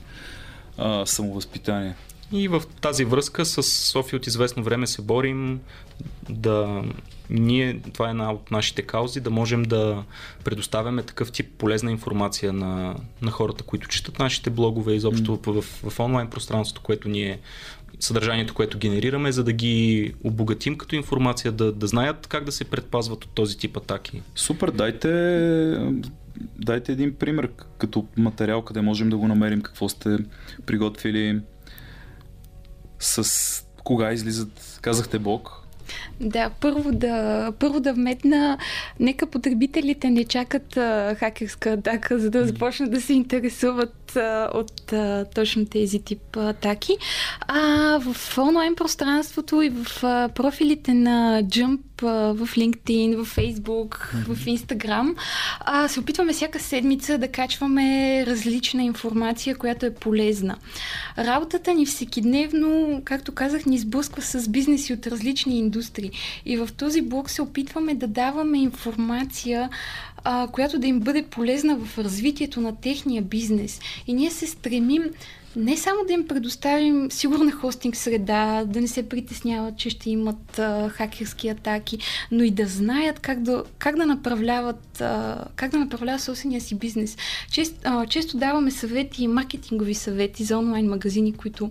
[0.79, 1.95] а, самовъзпитание.
[2.33, 5.61] И в тази връзка с София от известно време се борим
[6.29, 6.83] да
[7.31, 10.03] ние, това е една от нашите каузи, да можем да
[10.45, 15.61] предоставяме такъв тип полезна информация на, на хората, които четат нашите блогове, изобщо mm.
[15.61, 17.39] в, в онлайн пространството, което ние
[18.01, 22.65] съдържанието, което генерираме, за да ги обогатим като информация, да, да знаят как да се
[22.65, 24.23] предпазват от този тип атаки.
[24.35, 25.09] Супер, дайте,
[26.59, 30.18] дайте един пример като материал, къде можем да го намерим, какво сте
[30.66, 31.40] приготвили,
[32.99, 35.66] с кога излизат, казахте блог,
[36.20, 38.59] да, първо да, първо да вметна,
[39.01, 44.92] нека потребителите не чакат а, хакерска атака, за да започнат да се интересуват а, от
[44.92, 46.96] а, точно тези тип атаки.
[47.40, 47.61] А
[47.99, 54.35] в онлайн пространството и в а, профилите на Jump в LinkedIn, в Facebook, mm-hmm.
[54.35, 55.15] в Instagram.
[55.61, 60.57] А, се опитваме всяка седмица да качваме различна информация, която е полезна.
[61.19, 66.11] Работата ни всекидневно, както казах, ни сблъсква с бизнеси от различни индустрии.
[66.47, 69.71] И в този блог се опитваме да даваме информация,
[70.25, 73.81] а, която да им бъде полезна в развитието на техния бизнес.
[74.07, 75.03] И ние се стремим
[75.57, 80.59] не само да им предоставим сигурна хостинг среда, да не се притесняват, че ще имат
[80.59, 81.99] а, хакерски атаки,
[82.31, 86.75] но и да знаят как да, как да направляват а, как да направляват собствения си
[86.75, 87.16] бизнес.
[87.51, 91.71] Чест, а, често даваме съвети, маркетингови съвети за онлайн магазини, които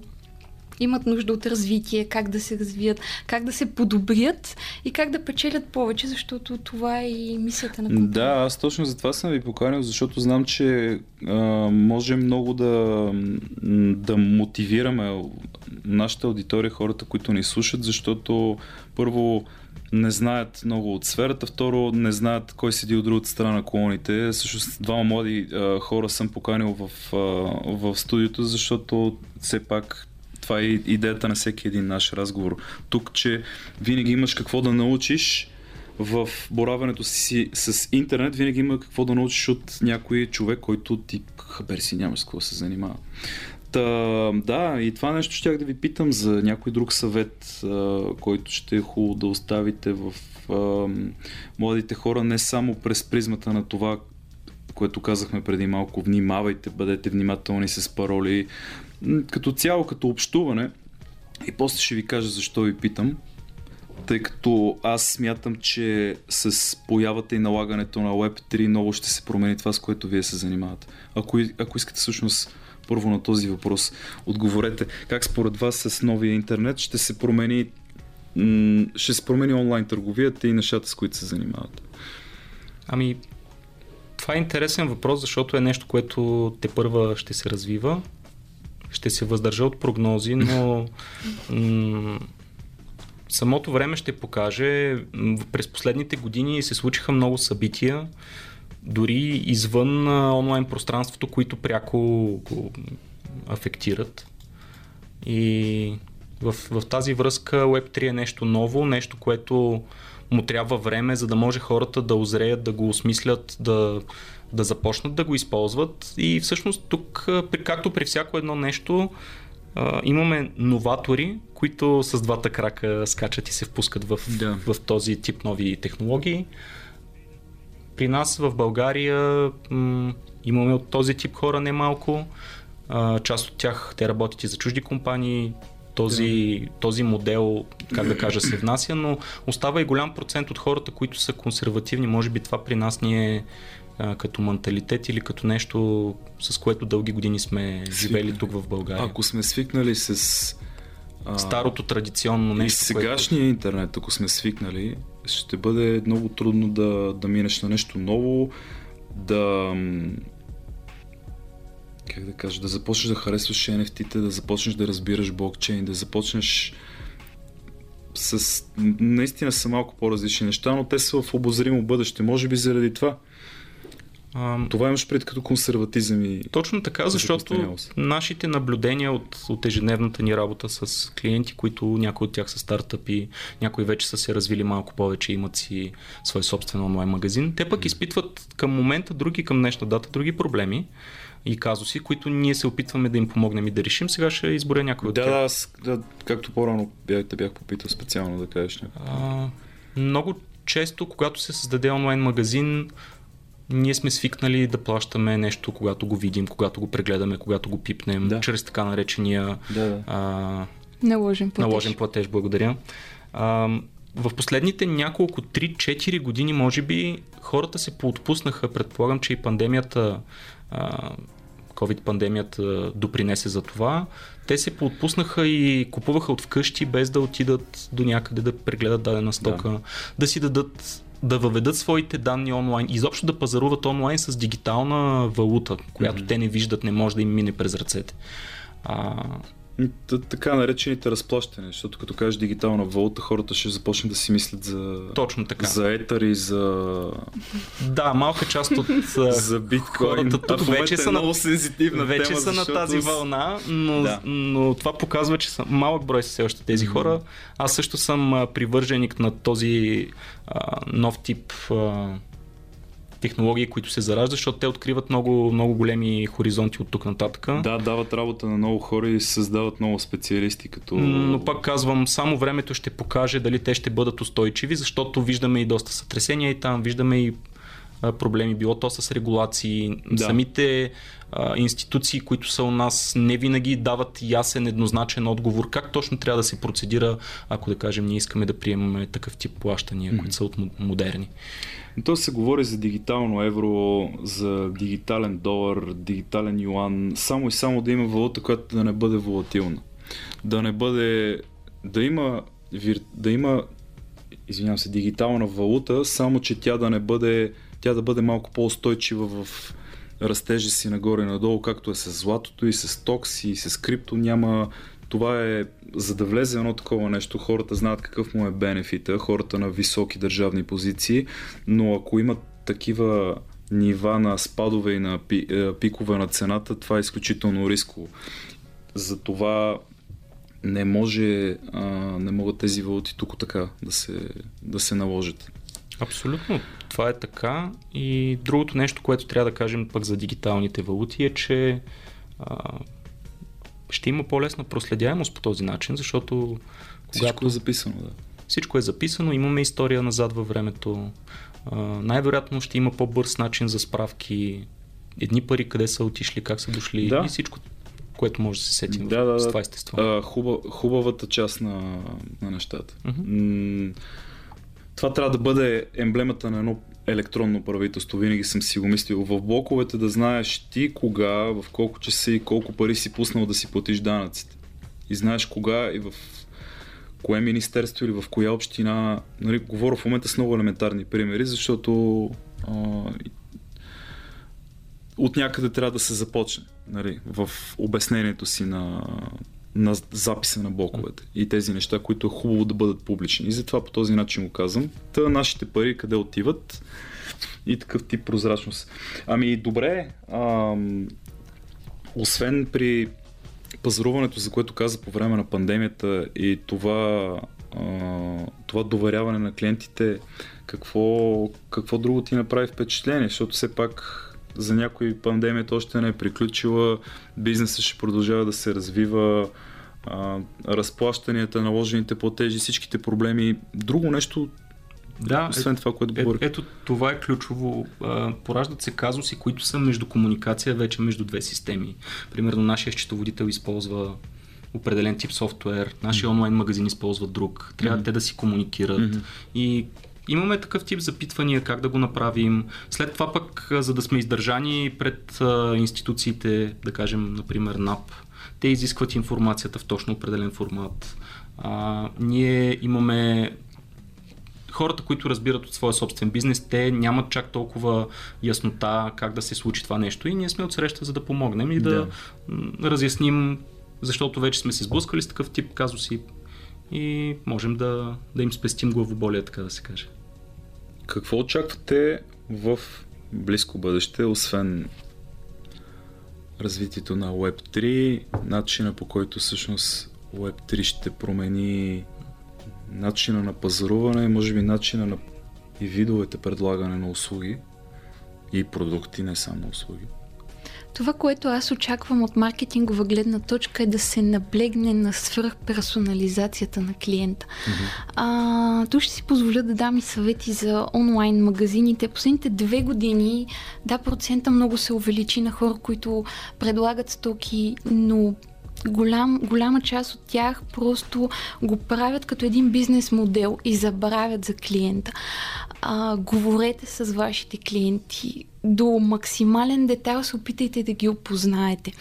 [0.79, 5.25] имат нужда от развитие, как да се развият, как да се подобрят и как да
[5.25, 8.11] печелят повече, защото това е и мисията на компания.
[8.11, 11.33] Да, аз точно за това съм ви поканил, защото знам, че а,
[11.71, 13.11] може много да,
[13.95, 15.23] да мотивираме
[15.85, 18.57] нашата аудитория, хората, които ни слушат, защото
[18.95, 19.45] първо
[19.93, 24.33] не знаят много от сферата, второ не знаят кой седи от другата страна на колоните.
[24.33, 27.17] Също двама млади а, хора съм поканил в, а,
[27.75, 30.07] в студиото, защото все пак
[30.45, 32.57] това е идеята на всеки един наш разговор.
[32.89, 33.43] Тук, че
[33.81, 35.49] винаги имаш какво да научиш
[35.99, 41.21] в боравенето си с интернет, винаги има какво да научиш от някой човек, който ти
[41.39, 42.95] хабер си нямаш с какво се занимава.
[43.71, 43.81] Та,
[44.31, 47.61] да, и това нещо щях да ви питам за някой друг съвет,
[48.19, 50.13] който ще е хубаво да оставите в
[51.59, 53.99] младите хора, не само през призмата на това,
[54.73, 58.47] което казахме преди малко, внимавайте, бъдете внимателни с пароли,
[59.31, 60.71] като цяло, като общуване.
[61.47, 63.17] И после ще ви кажа защо ви питам.
[64.05, 69.57] Тъй като аз смятам, че с появата и налагането на Web3 много ще се промени
[69.57, 70.87] това, с което вие се занимавате.
[71.15, 72.55] Ако, ако искате всъщност
[72.87, 73.91] първо на този въпрос
[74.25, 74.85] отговорете.
[75.07, 77.65] Как според вас с новия интернет ще се промени
[78.95, 81.81] ще се промени онлайн търговията и нещата, с които се занимават?
[82.87, 83.17] Ами,
[84.17, 88.01] това е интересен въпрос, защото е нещо, което те първа ще се развива.
[88.89, 90.85] Ще се въздържа от прогнози, но
[91.49, 92.19] м-
[93.29, 94.97] самото време ще покаже.
[95.51, 98.07] През последните години се случиха много събития,
[98.83, 101.97] дори извън онлайн пространството, които пряко
[102.43, 102.71] го
[103.47, 104.27] афектират.
[105.25, 105.93] И
[106.41, 109.83] в, в тази връзка Web3 е нещо ново, нещо, което
[110.31, 114.01] му трябва време, за да може хората да озреят, да го осмислят, да,
[114.55, 116.13] да започнат да го използват.
[116.17, 117.27] И всъщност тук,
[117.63, 119.09] както при всяко едно нещо,
[120.03, 124.57] имаме новатори, които с двата крака скачат и се впускат в, да.
[124.73, 126.45] в този тип нови технологии.
[127.95, 130.13] При нас в България м-
[130.43, 132.25] имаме от този тип хора немалко.
[132.89, 135.53] А, част от тях те работят и за чужди компании.
[135.95, 136.79] Този, да.
[136.79, 141.19] този модел, как да кажа, се внася, но остава и голям процент от хората, които
[141.19, 142.07] са консервативни.
[142.07, 143.43] Може би това при нас ни е
[143.99, 149.05] а, като менталитет или като нещо, с което дълги години сме живели тук в България.
[149.05, 150.55] Ако сме свикнали с
[151.37, 152.83] старото традиционно нещо.
[152.83, 153.49] И сегашния което...
[153.49, 158.49] интернет, ако сме свикнали, ще бъде много трудно да, да минеш на нещо ново,
[159.15, 159.73] да
[162.13, 166.73] как да кажа, да започнеш да харесваш NFT-те, да започнеш да разбираш блокчейн, да започнеш
[168.13, 168.63] с...
[168.99, 172.23] Наистина са малко по-различни неща, но те са в обозримо бъдеще.
[172.23, 173.17] Може би заради това.
[174.37, 176.43] А, Това имаш пред като консерватизъм и...
[176.51, 182.33] Точно така, защото нашите наблюдения от, от ежедневната ни работа с клиенти, които някои от
[182.33, 183.29] тях са стартъпи,
[183.61, 185.91] някои вече са се развили малко повече, имат си
[186.23, 190.87] свой собствен онлайн магазин, те пък изпитват към момента други, към днешна дата, други проблеми
[191.45, 194.09] и казуси, които ние се опитваме да им помогнем и да решим.
[194.09, 195.33] Сега ще изборя някой от да, тях.
[195.33, 199.49] Да, аз, да, както по-рано бях, те бях попитал специално да кажеш някой.
[199.97, 202.89] много често, когато се създаде онлайн магазин,
[203.69, 208.27] ние сме свикнали да плащаме нещо, когато го видим, когато го прегледаме, когато го пипнем,
[208.27, 208.39] да.
[208.39, 210.03] чрез така наречения да, да.
[210.07, 210.65] А,
[211.03, 211.69] наложен платеж.
[211.69, 212.75] Наложен платеж, благодаря.
[213.33, 213.69] А,
[214.15, 218.73] в последните няколко 3-4 години, може би, хората се поотпуснаха.
[218.73, 220.19] Предполагам, че и пандемията,
[220.71, 221.09] а,
[221.75, 224.05] COVID-пандемията допринесе за това.
[224.47, 229.33] Те се поотпуснаха и купуваха от вкъщи, без да отидат до някъде да прегледат дадена
[229.33, 229.79] стока, да,
[230.19, 235.77] да си дадат да въведат своите данни онлайн, изобщо да пазаруват онлайн с дигитална валута,
[235.93, 236.27] която mm-hmm.
[236.27, 238.13] те не виждат, не може да им мине през ръцете.
[238.83, 239.23] А,
[240.29, 244.99] така наречените разплащания, защото като кажеш дигитална валута, хората ще започнат да си мислят за,
[245.15, 245.65] Точно така.
[245.67, 247.11] за етър и за...
[247.81, 248.87] Да, малка част от
[249.33, 250.09] за биткоин.
[250.09, 252.71] Хората тук вече са, много сензитивна вече тема, са защото...
[252.71, 254.19] на тази вълна, но, да.
[254.25, 257.21] но това показва, че са малък брой са все още тези хора.
[257.57, 260.07] Аз също съм привърженик на този
[260.47, 262.13] а, нов тип а,
[263.27, 267.47] технологии, които се зараждат, защото те откриват много, много големи хоризонти от тук нататък.
[267.63, 270.67] Да, дават работа на много хора и създават много специалисти.
[270.67, 270.95] Като...
[270.95, 275.65] Но пак казвам, само времето ще покаже дали те ще бъдат устойчиви, защото виждаме и
[275.65, 277.33] доста сътресения и там, виждаме и
[278.01, 279.95] проблеми, било то с регулации.
[280.11, 280.23] Да.
[280.23, 280.91] Самите
[281.31, 286.37] а, институции, които са у нас, не винаги дават ясен, еднозначен отговор как точно трябва
[286.37, 287.17] да се процедира,
[287.49, 290.19] ако да кажем, ние искаме да приемаме такъв тип плащания, mm-hmm.
[290.19, 291.29] които са от модерни.
[292.03, 297.91] То се говори за дигитално евро, за дигитален долар, дигитален юан, само и само да
[297.91, 299.81] има валута, която да не бъде волатилна.
[300.43, 301.41] Да не бъде,
[301.85, 302.41] да има,
[303.13, 303.63] да има
[304.47, 307.53] извинявам се, дигитална валута, само че тя да не бъде,
[307.85, 309.73] тя да бъде малко по-устойчива в
[310.21, 314.17] растежа си нагоре и надолу, както е с златото и с токси и с крипто,
[314.17, 314.69] няма,
[315.09, 315.63] това е,
[315.95, 320.19] за да влезе едно такова нещо, хората знаят какъв му е бенефита, хората на високи
[320.19, 321.25] държавни позиции,
[321.67, 323.35] но ако имат такива
[323.71, 325.19] нива на спадове и на
[325.79, 328.07] пикове на цената, това е изключително рисково.
[328.95, 329.79] Затова
[330.63, 331.85] не може, а,
[332.19, 334.29] не могат тези валути тук така да се,
[334.61, 335.51] да се наложат.
[335.99, 337.71] Абсолютно, това е така.
[337.93, 341.81] И другото нещо, което трябва да кажем пък за дигиталните валути е, че
[342.39, 342.79] а,
[343.89, 346.35] ще има по-лесна проследяемост по този начин, защото
[347.07, 347.25] когато...
[347.25, 348.09] Всичко е записано, да.
[348.47, 351.11] Всичко е записано, имаме история назад във времето.
[351.65, 354.67] А, най-вероятно ще има по-бърз начин за справки,
[355.19, 357.21] едни пари къде са отишли, как са дошли да.
[357.25, 357.59] и всичко
[358.17, 360.01] което може да се сетим да, да, с това естество.
[360.01, 362.03] А, хуба, хубавата част на,
[362.41, 362.95] на нещата.
[363.05, 363.93] Uh-huh.
[364.95, 368.17] Това трябва да бъде емблемата на едно електронно правителство.
[368.17, 369.25] Винаги съм си го мислил.
[369.25, 373.53] В блоковете да знаеш ти кога, в колко часа и колко пари си пуснал да
[373.53, 374.57] си платиш данъците.
[375.09, 376.13] И знаеш кога и в
[377.23, 379.21] кое министерство или в коя община.
[379.41, 382.31] Нали, говоря в момента с много елементарни примери, защото
[382.67, 382.73] а,
[385.17, 389.07] от някъде трябва да се започне нали, в обяснението си на,
[389.75, 393.47] на записа на блоковете и тези неща, които е хубаво да бъдат публични.
[393.47, 394.89] И затова по този начин го казвам.
[395.13, 396.83] Та нашите пари къде отиват
[397.65, 398.91] и такъв тип прозрачност.
[399.27, 401.07] Ами добре, ам,
[402.15, 403.07] освен при
[403.83, 407.39] пазаруването, за което каза по време на пандемията и това,
[407.79, 410.19] а, това доверяване на клиентите,
[410.65, 413.27] какво, какво друго ти направи впечатление?
[413.27, 414.21] Защото все пак
[414.57, 416.97] за някои пандемията още не е приключила,
[417.37, 419.49] бизнесът ще продължава да се развива,
[420.07, 420.37] а,
[420.67, 423.55] разплащанията, наложените платежи, всичките проблеми.
[423.73, 424.49] Друго нещо,
[425.19, 426.41] да, освен е, това, което говорих.
[426.41, 427.87] Е, ето това е ключово.
[428.03, 431.95] А, пораждат се казуси, които са между комуникация вече между две системи.
[432.31, 434.13] Примерно нашия счетоводител използва
[434.73, 437.73] определен тип софтуер, нашия онлайн магазин използва друг.
[437.77, 438.05] Трябва mm-hmm.
[438.05, 438.99] те да си комуникират.
[438.99, 439.21] Mm-hmm.
[439.55, 439.85] И
[440.29, 442.65] Имаме такъв тип запитвания, как да го направим.
[442.89, 445.39] След това пък, за да сме издържани пред
[445.75, 448.11] институциите, да кажем, например, НАП,
[448.59, 451.17] те изискват информацията в точно определен формат.
[451.57, 453.51] А, ние имаме
[454.71, 458.07] хората, които разбират от своя собствен бизнес, те нямат чак толкова
[458.43, 461.79] яснота как да се случи това нещо и ние сме отсреща за да помогнем и
[461.79, 462.07] да,
[462.79, 463.59] да разясним,
[464.01, 466.21] защото вече сме се сблъскали с такъв тип казуси
[466.91, 470.07] и можем да, да им спестим главоболие, така да се каже.
[471.07, 472.19] Какво очаквате
[472.49, 472.79] в
[473.33, 474.89] близко бъдеще, освен
[476.61, 482.05] развитието на Web3, начина по който всъщност Web3 ще промени
[482.91, 485.17] начина на пазаруване, може би начина на
[485.81, 487.57] и видовете предлагане на услуги
[488.53, 490.05] и продукти, не само услуги?
[490.95, 496.93] Това, което аз очаквам от маркетингова гледна точка е да се наблегне на свръхперсонализацията на
[496.93, 497.45] клиента.
[497.45, 498.03] Mm-hmm.
[498.15, 502.07] А, тук ще си позволя да дам и съвети за онлайн магазините.
[502.07, 503.47] Последните две години,
[503.85, 506.23] да, процента много се увеличи на хора, които
[506.59, 508.33] предлагат стоки, но
[508.87, 511.29] голям, голяма част от тях просто
[511.63, 515.11] го правят като един бизнес модел и забравят за клиента.
[515.81, 521.91] А, говорете с вашите клиенти, до максимален детайл се опитайте да ги опознаете.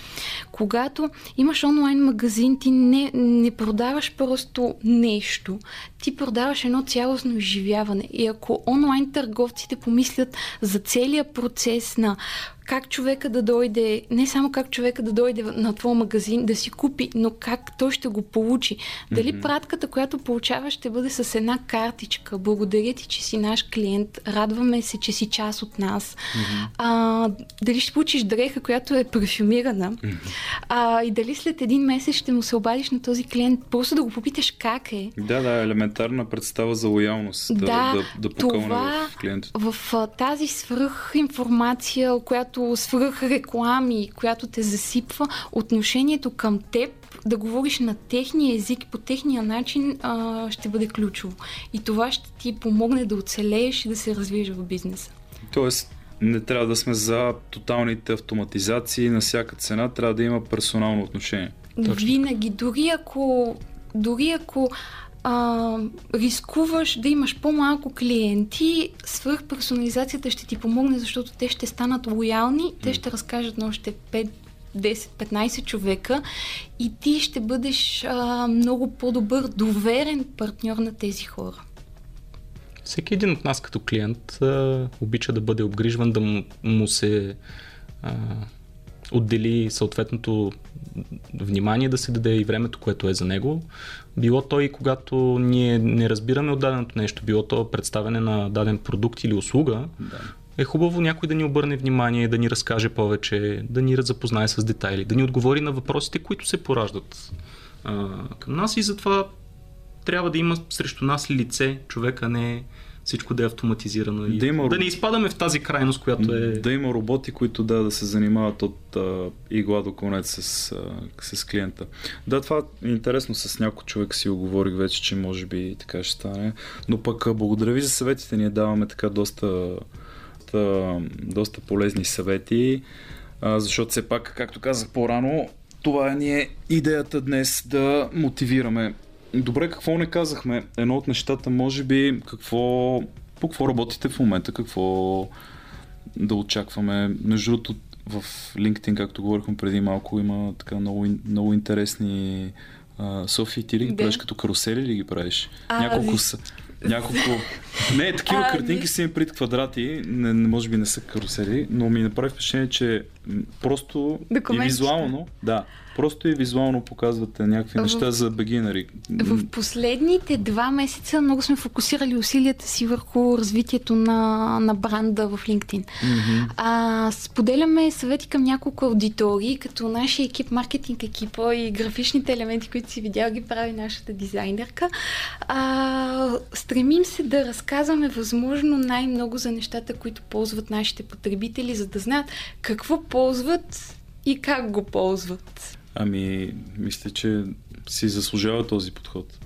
[0.53, 5.59] Когато имаш онлайн магазин, ти не, не продаваш просто нещо,
[6.03, 8.09] ти продаваш едно цялостно изживяване.
[8.13, 12.17] И ако онлайн търговците помислят за целия процес на
[12.65, 16.71] как човека да дойде, не само как човека да дойде на твой магазин да си
[16.71, 18.77] купи, но как той ще го получи.
[19.13, 19.43] Дали mm-hmm.
[19.43, 22.39] пратката, която получава, ще бъде с една картичка.
[22.39, 24.21] Благодаря ти, че си наш клиент.
[24.29, 26.17] Радваме се, че си част от нас.
[26.17, 26.67] Mm-hmm.
[26.79, 27.31] А,
[27.63, 29.93] дали ще получиш дреха, която е парфюмирана.
[29.93, 30.17] Mm-hmm.
[30.69, 34.03] А, и дали след един месец ще му се обадиш на този клиент, просто да
[34.03, 35.11] го попиташ как е.
[35.19, 37.55] Да, да, елементарна представа за лоялност.
[37.55, 39.51] Да, да, да, да това в клиента.
[39.55, 39.75] В
[40.19, 46.91] тази свръх информация, която която свръх реклами, която те засипва, отношението към теб,
[47.27, 51.37] да говориш на техния език, по техния начин, а, ще бъде ключово.
[51.73, 55.11] И това ще ти помогне да оцелееш и да се развиеш в бизнеса.
[55.53, 61.03] Тоест, не трябва да сме за тоталните автоматизации на всяка цена, трябва да има персонално
[61.03, 61.51] отношение.
[61.77, 61.95] Точно.
[61.95, 63.57] Винаги, дори ако,
[63.95, 64.71] дори ако
[65.25, 65.79] а,
[66.15, 72.95] рискуваш да имаш по-малко клиенти, свръхперсонализацията ще ти помогне, защото те ще станат лоялни, те
[72.95, 74.29] ще разкажат на още 5
[74.79, 76.23] 10-15 човека
[76.79, 81.63] и ти ще бъдеш а, много по-добър, доверен партньор на тези хора.
[82.85, 87.37] Всеки един от нас като клиент а, обича да бъде обгрижван, да му, му се
[88.03, 88.15] а,
[89.13, 90.53] отдели съответното
[91.41, 93.63] внимание, да се даде и времето, което е за него.
[94.17, 98.79] Било то и когато ние не разбираме от даденото нещо, било то представяне на даден
[98.79, 100.21] продукт или услуга, да.
[100.59, 104.65] е хубаво някой да ни обърне внимание, да ни разкаже повече, да ни запознае с
[104.65, 107.33] детайли, да ни отговори на въпросите, които се пораждат
[107.85, 108.09] а,
[108.39, 109.27] към нас и затова
[110.05, 112.63] трябва да има срещу нас лице, човека не е
[113.05, 114.27] всичко да е автоматизирано.
[114.27, 116.41] И да, има, да не изпадаме в тази крайност, която е.
[116.53, 121.37] Да има роботи, които да, да се занимават от а, игла до конец с, а,
[121.37, 121.87] с клиента.
[122.27, 123.35] Да, това е интересно.
[123.35, 126.53] С някой човек си оговорих вече, че може би така ще стане.
[126.89, 128.37] Но пък благодаря ви за съветите.
[128.37, 129.77] Ние даваме така доста,
[130.55, 132.83] доста, доста полезни съвети,
[133.41, 135.49] а, защото все пак, както казах по-рано,
[135.83, 138.95] това ни е идеята днес да мотивираме
[139.35, 140.65] Добре, какво не казахме?
[140.77, 143.01] Едно от нещата, може би, какво,
[143.41, 145.29] по какво работите в момента, какво
[146.17, 147.11] да очакваме.
[147.25, 147.75] Между другото,
[148.07, 148.25] в
[148.57, 152.53] LinkedIn, както говорихме преди малко, има така много, много интересни
[153.27, 155.51] Софи, ти ли ги правиш като карусели ли ги правиш?
[155.69, 156.39] А, Няколко са.
[156.85, 157.41] Няколко.
[157.97, 162.03] Не, такива а, картинки си пред квадрати, не, може би не са карусели, но ми
[162.03, 163.03] направи впечатление, че
[163.63, 164.19] просто
[164.53, 165.65] и визуално, да,
[165.97, 167.83] Просто и визуално показвате някакви в...
[167.83, 168.87] неща за бегинари.
[169.11, 175.41] В последните два месеца много сме фокусирали усилията си върху развитието на, на бранда в
[175.47, 175.85] LinkedIn.
[175.85, 176.51] Mm-hmm.
[176.57, 182.91] А, споделяме съвети към няколко аудитории, като нашия екип, маркетинг екипа и графичните елементи, които
[182.91, 184.89] си видял, ги прави нашата дизайнерка.
[185.41, 191.99] А, стремим се да разказваме възможно най-много за нещата, които ползват нашите потребители, за да
[191.99, 192.27] знаят
[192.63, 195.79] какво ползват и как го ползват.
[195.95, 197.45] Ами, мисля, че
[197.89, 199.39] си заслужава този подход.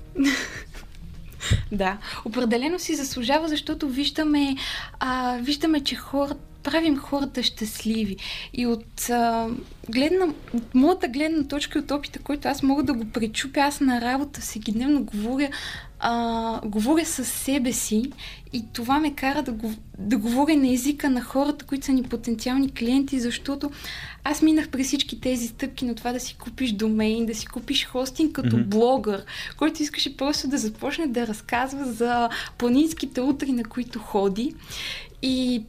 [1.73, 4.57] да, определено си заслужава, защото виждаме,
[5.01, 8.17] а, виждаме че хората правим хората щастливи.
[8.53, 9.49] И от, а,
[9.89, 13.81] гледна, от моята гледна точка и от опита, който аз мога да го пречупя, аз
[13.81, 15.49] на работа всекидневно говоря,
[16.01, 18.13] а, говоря със себе си
[18.53, 22.03] и това ме кара да, го, да говоря на езика на хората, които са ни
[22.03, 23.71] потенциални клиенти, защото
[24.25, 27.87] аз минах през всички тези стъпки на това да си купиш домейн, да си купиш
[27.87, 28.65] хостинг като mm-hmm.
[28.65, 29.25] блогър,
[29.57, 32.29] който искаше просто да започне да разказва за
[32.59, 34.55] планинските утри, на които ходи.
[35.23, 35.63] И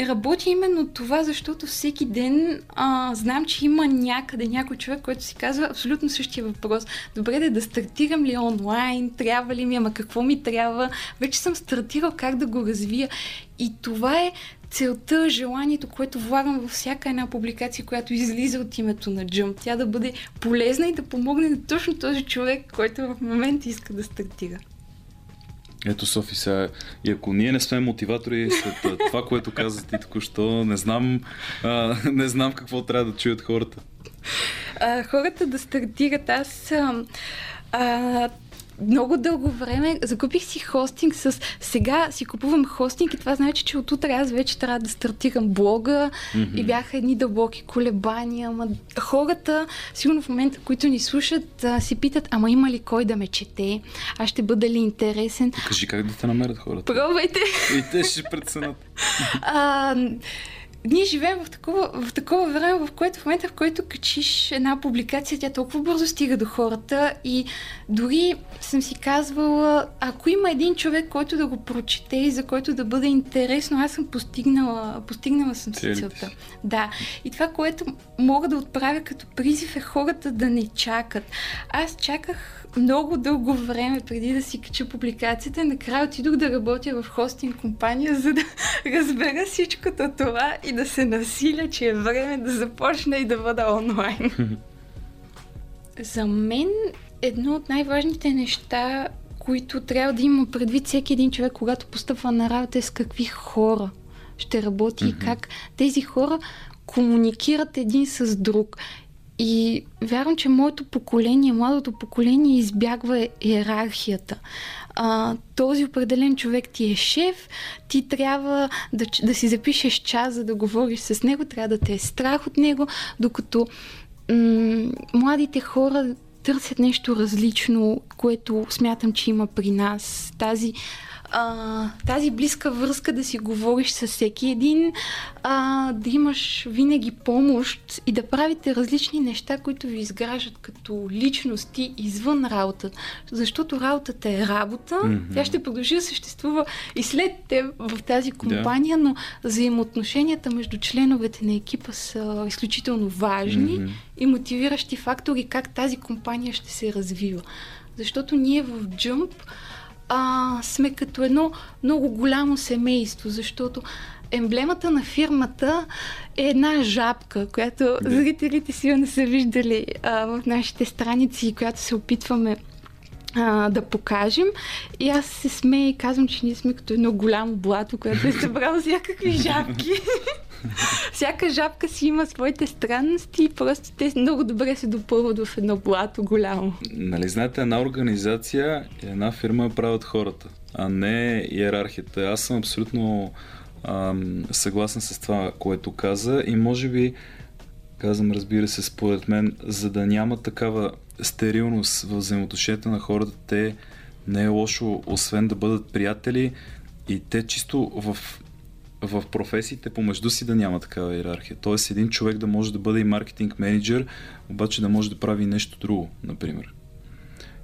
[0.00, 5.34] работи именно това, защото всеки ден а, знам, че има някъде някой човек, който си
[5.34, 6.86] казва абсолютно същия въпрос.
[7.14, 10.90] Добре да, да стартирам ли онлайн, трябва ли ми, ама какво ми трябва.
[11.20, 13.08] Вече съм стартирал как да го развия.
[13.58, 14.32] И това е
[14.70, 19.54] целта, желанието, което влагам във всяка една публикация, която излиза от името на Jump.
[19.60, 23.92] Тя да бъде полезна и да помогне на точно този човек, който в момента иска
[23.92, 24.58] да стартира.
[25.86, 26.68] Ето, Софи, сега,
[27.04, 31.20] и ако ние не сме мотиватори след това, което каза ти току-що, не знам,
[31.62, 33.76] а, не знам какво трябва да чуят хората.
[34.80, 36.28] А, хората да стартират.
[36.28, 36.72] Аз
[37.72, 38.28] а,
[38.80, 41.40] много дълго време закупих си хостинг с...
[41.60, 45.48] Сега си купувам хостинг и това значи, че от утре аз вече трябва да стартирам
[45.48, 46.54] блога mm-hmm.
[46.54, 48.48] и бяха едни дълбоки колебания.
[48.48, 48.68] Ама
[49.00, 53.16] хората, сигурно в момента, които ни слушат, а, си питат, ама има ли кой да
[53.16, 53.80] ме чете?
[54.18, 55.52] Аз ще бъда ли интересен?
[55.68, 56.94] Кажи как да те намерят хората.
[56.94, 57.40] Пробвайте!
[57.78, 58.76] И те ще преценят
[60.90, 64.80] ние живеем в такова, в такова време, в което в момента, в който качиш една
[64.80, 67.44] публикация, тя толкова бързо стига до хората и
[67.88, 72.74] дори съм си казвала, ако има един човек, който да го прочете и за който
[72.74, 76.30] да бъде интересно, аз съм постигнала, постигнала съм си целта.
[76.64, 76.90] Да.
[77.24, 77.84] И това, което
[78.18, 81.24] мога да отправя като призив е хората да не чакат.
[81.70, 85.64] Аз чаках много дълго време преди да си кача публикацията.
[85.64, 88.40] Накрая отидох да работя в хостинг компания, за да
[88.86, 93.74] разбера всичкото това и да се насиля, че е време да започна и да бъда
[93.74, 94.30] онлайн.
[96.00, 96.68] За мен
[97.22, 99.08] едно от най-важните неща,
[99.38, 103.24] които трябва да има предвид всеки един човек, когато постъпва на работа, е с какви
[103.24, 103.90] хора
[104.38, 105.22] ще работи mm-hmm.
[105.22, 106.38] и как тези хора
[106.86, 108.76] комуникират един с друг.
[109.38, 114.38] И вярвам, че моето поколение, младото поколение избягва иерархията.
[114.96, 117.48] А, този определен човек ти е шеф,
[117.88, 121.92] ти трябва да, да си запишеш час, за да говориш с него, трябва да те
[121.92, 122.86] е страх от него,
[123.20, 123.66] докато
[124.30, 130.32] м- младите хора търсят нещо различно, което смятам, че има при нас.
[130.38, 130.72] Тази
[131.36, 134.92] а, тази близка връзка да си говориш с всеки един,
[135.42, 141.94] а, да имаш винаги помощ и да правите различни неща, които ви изграждат като личности
[141.96, 142.90] извън работа.
[143.32, 145.34] Защото работата е работа, mm-hmm.
[145.34, 146.64] тя ще продължи да съществува
[146.96, 149.02] и след те в тази компания, yeah.
[149.02, 149.14] но
[149.44, 153.90] взаимоотношенията между членовете на екипа са изключително важни mm-hmm.
[154.18, 157.42] и мотивиращи фактори как тази компания ще се развива.
[157.96, 159.30] Защото ние в Jump
[160.08, 161.52] а, сме като едно
[161.82, 163.82] много голямо семейство, защото
[164.30, 165.86] емблемата на фирмата
[166.36, 171.94] е една жабка, която зрителите си не са виждали а, в нашите страници, която се
[171.94, 172.56] опитваме
[173.36, 174.46] а, да покажем.
[175.00, 178.32] И аз се смея и казвам, че ние сме като едно голямо блато, което е
[178.32, 179.90] събрало всякакви жабки.
[181.12, 185.76] Всяка жабка си има своите странности и просто те много добре се допълват в едно
[185.76, 186.72] блато голямо.
[186.92, 192.20] Нали знаете, една организация и една фирма правят хората, а не иерархията.
[192.20, 193.32] Аз съм абсолютно
[193.84, 197.14] ам, съгласен с това, което каза и може би
[197.98, 200.92] казвам, разбира се, според мен, за да няма такава
[201.22, 203.76] стерилност в взаимоотношенията на хората, те
[204.28, 206.52] не е лошо, освен да бъдат приятели
[207.08, 208.18] и те чисто в
[209.06, 211.56] в професиите помежду си да няма такава иерархия.
[211.60, 214.06] Тоест един човек да може да бъде и маркетинг менеджер,
[214.48, 216.74] обаче да може да прави нещо друго, например.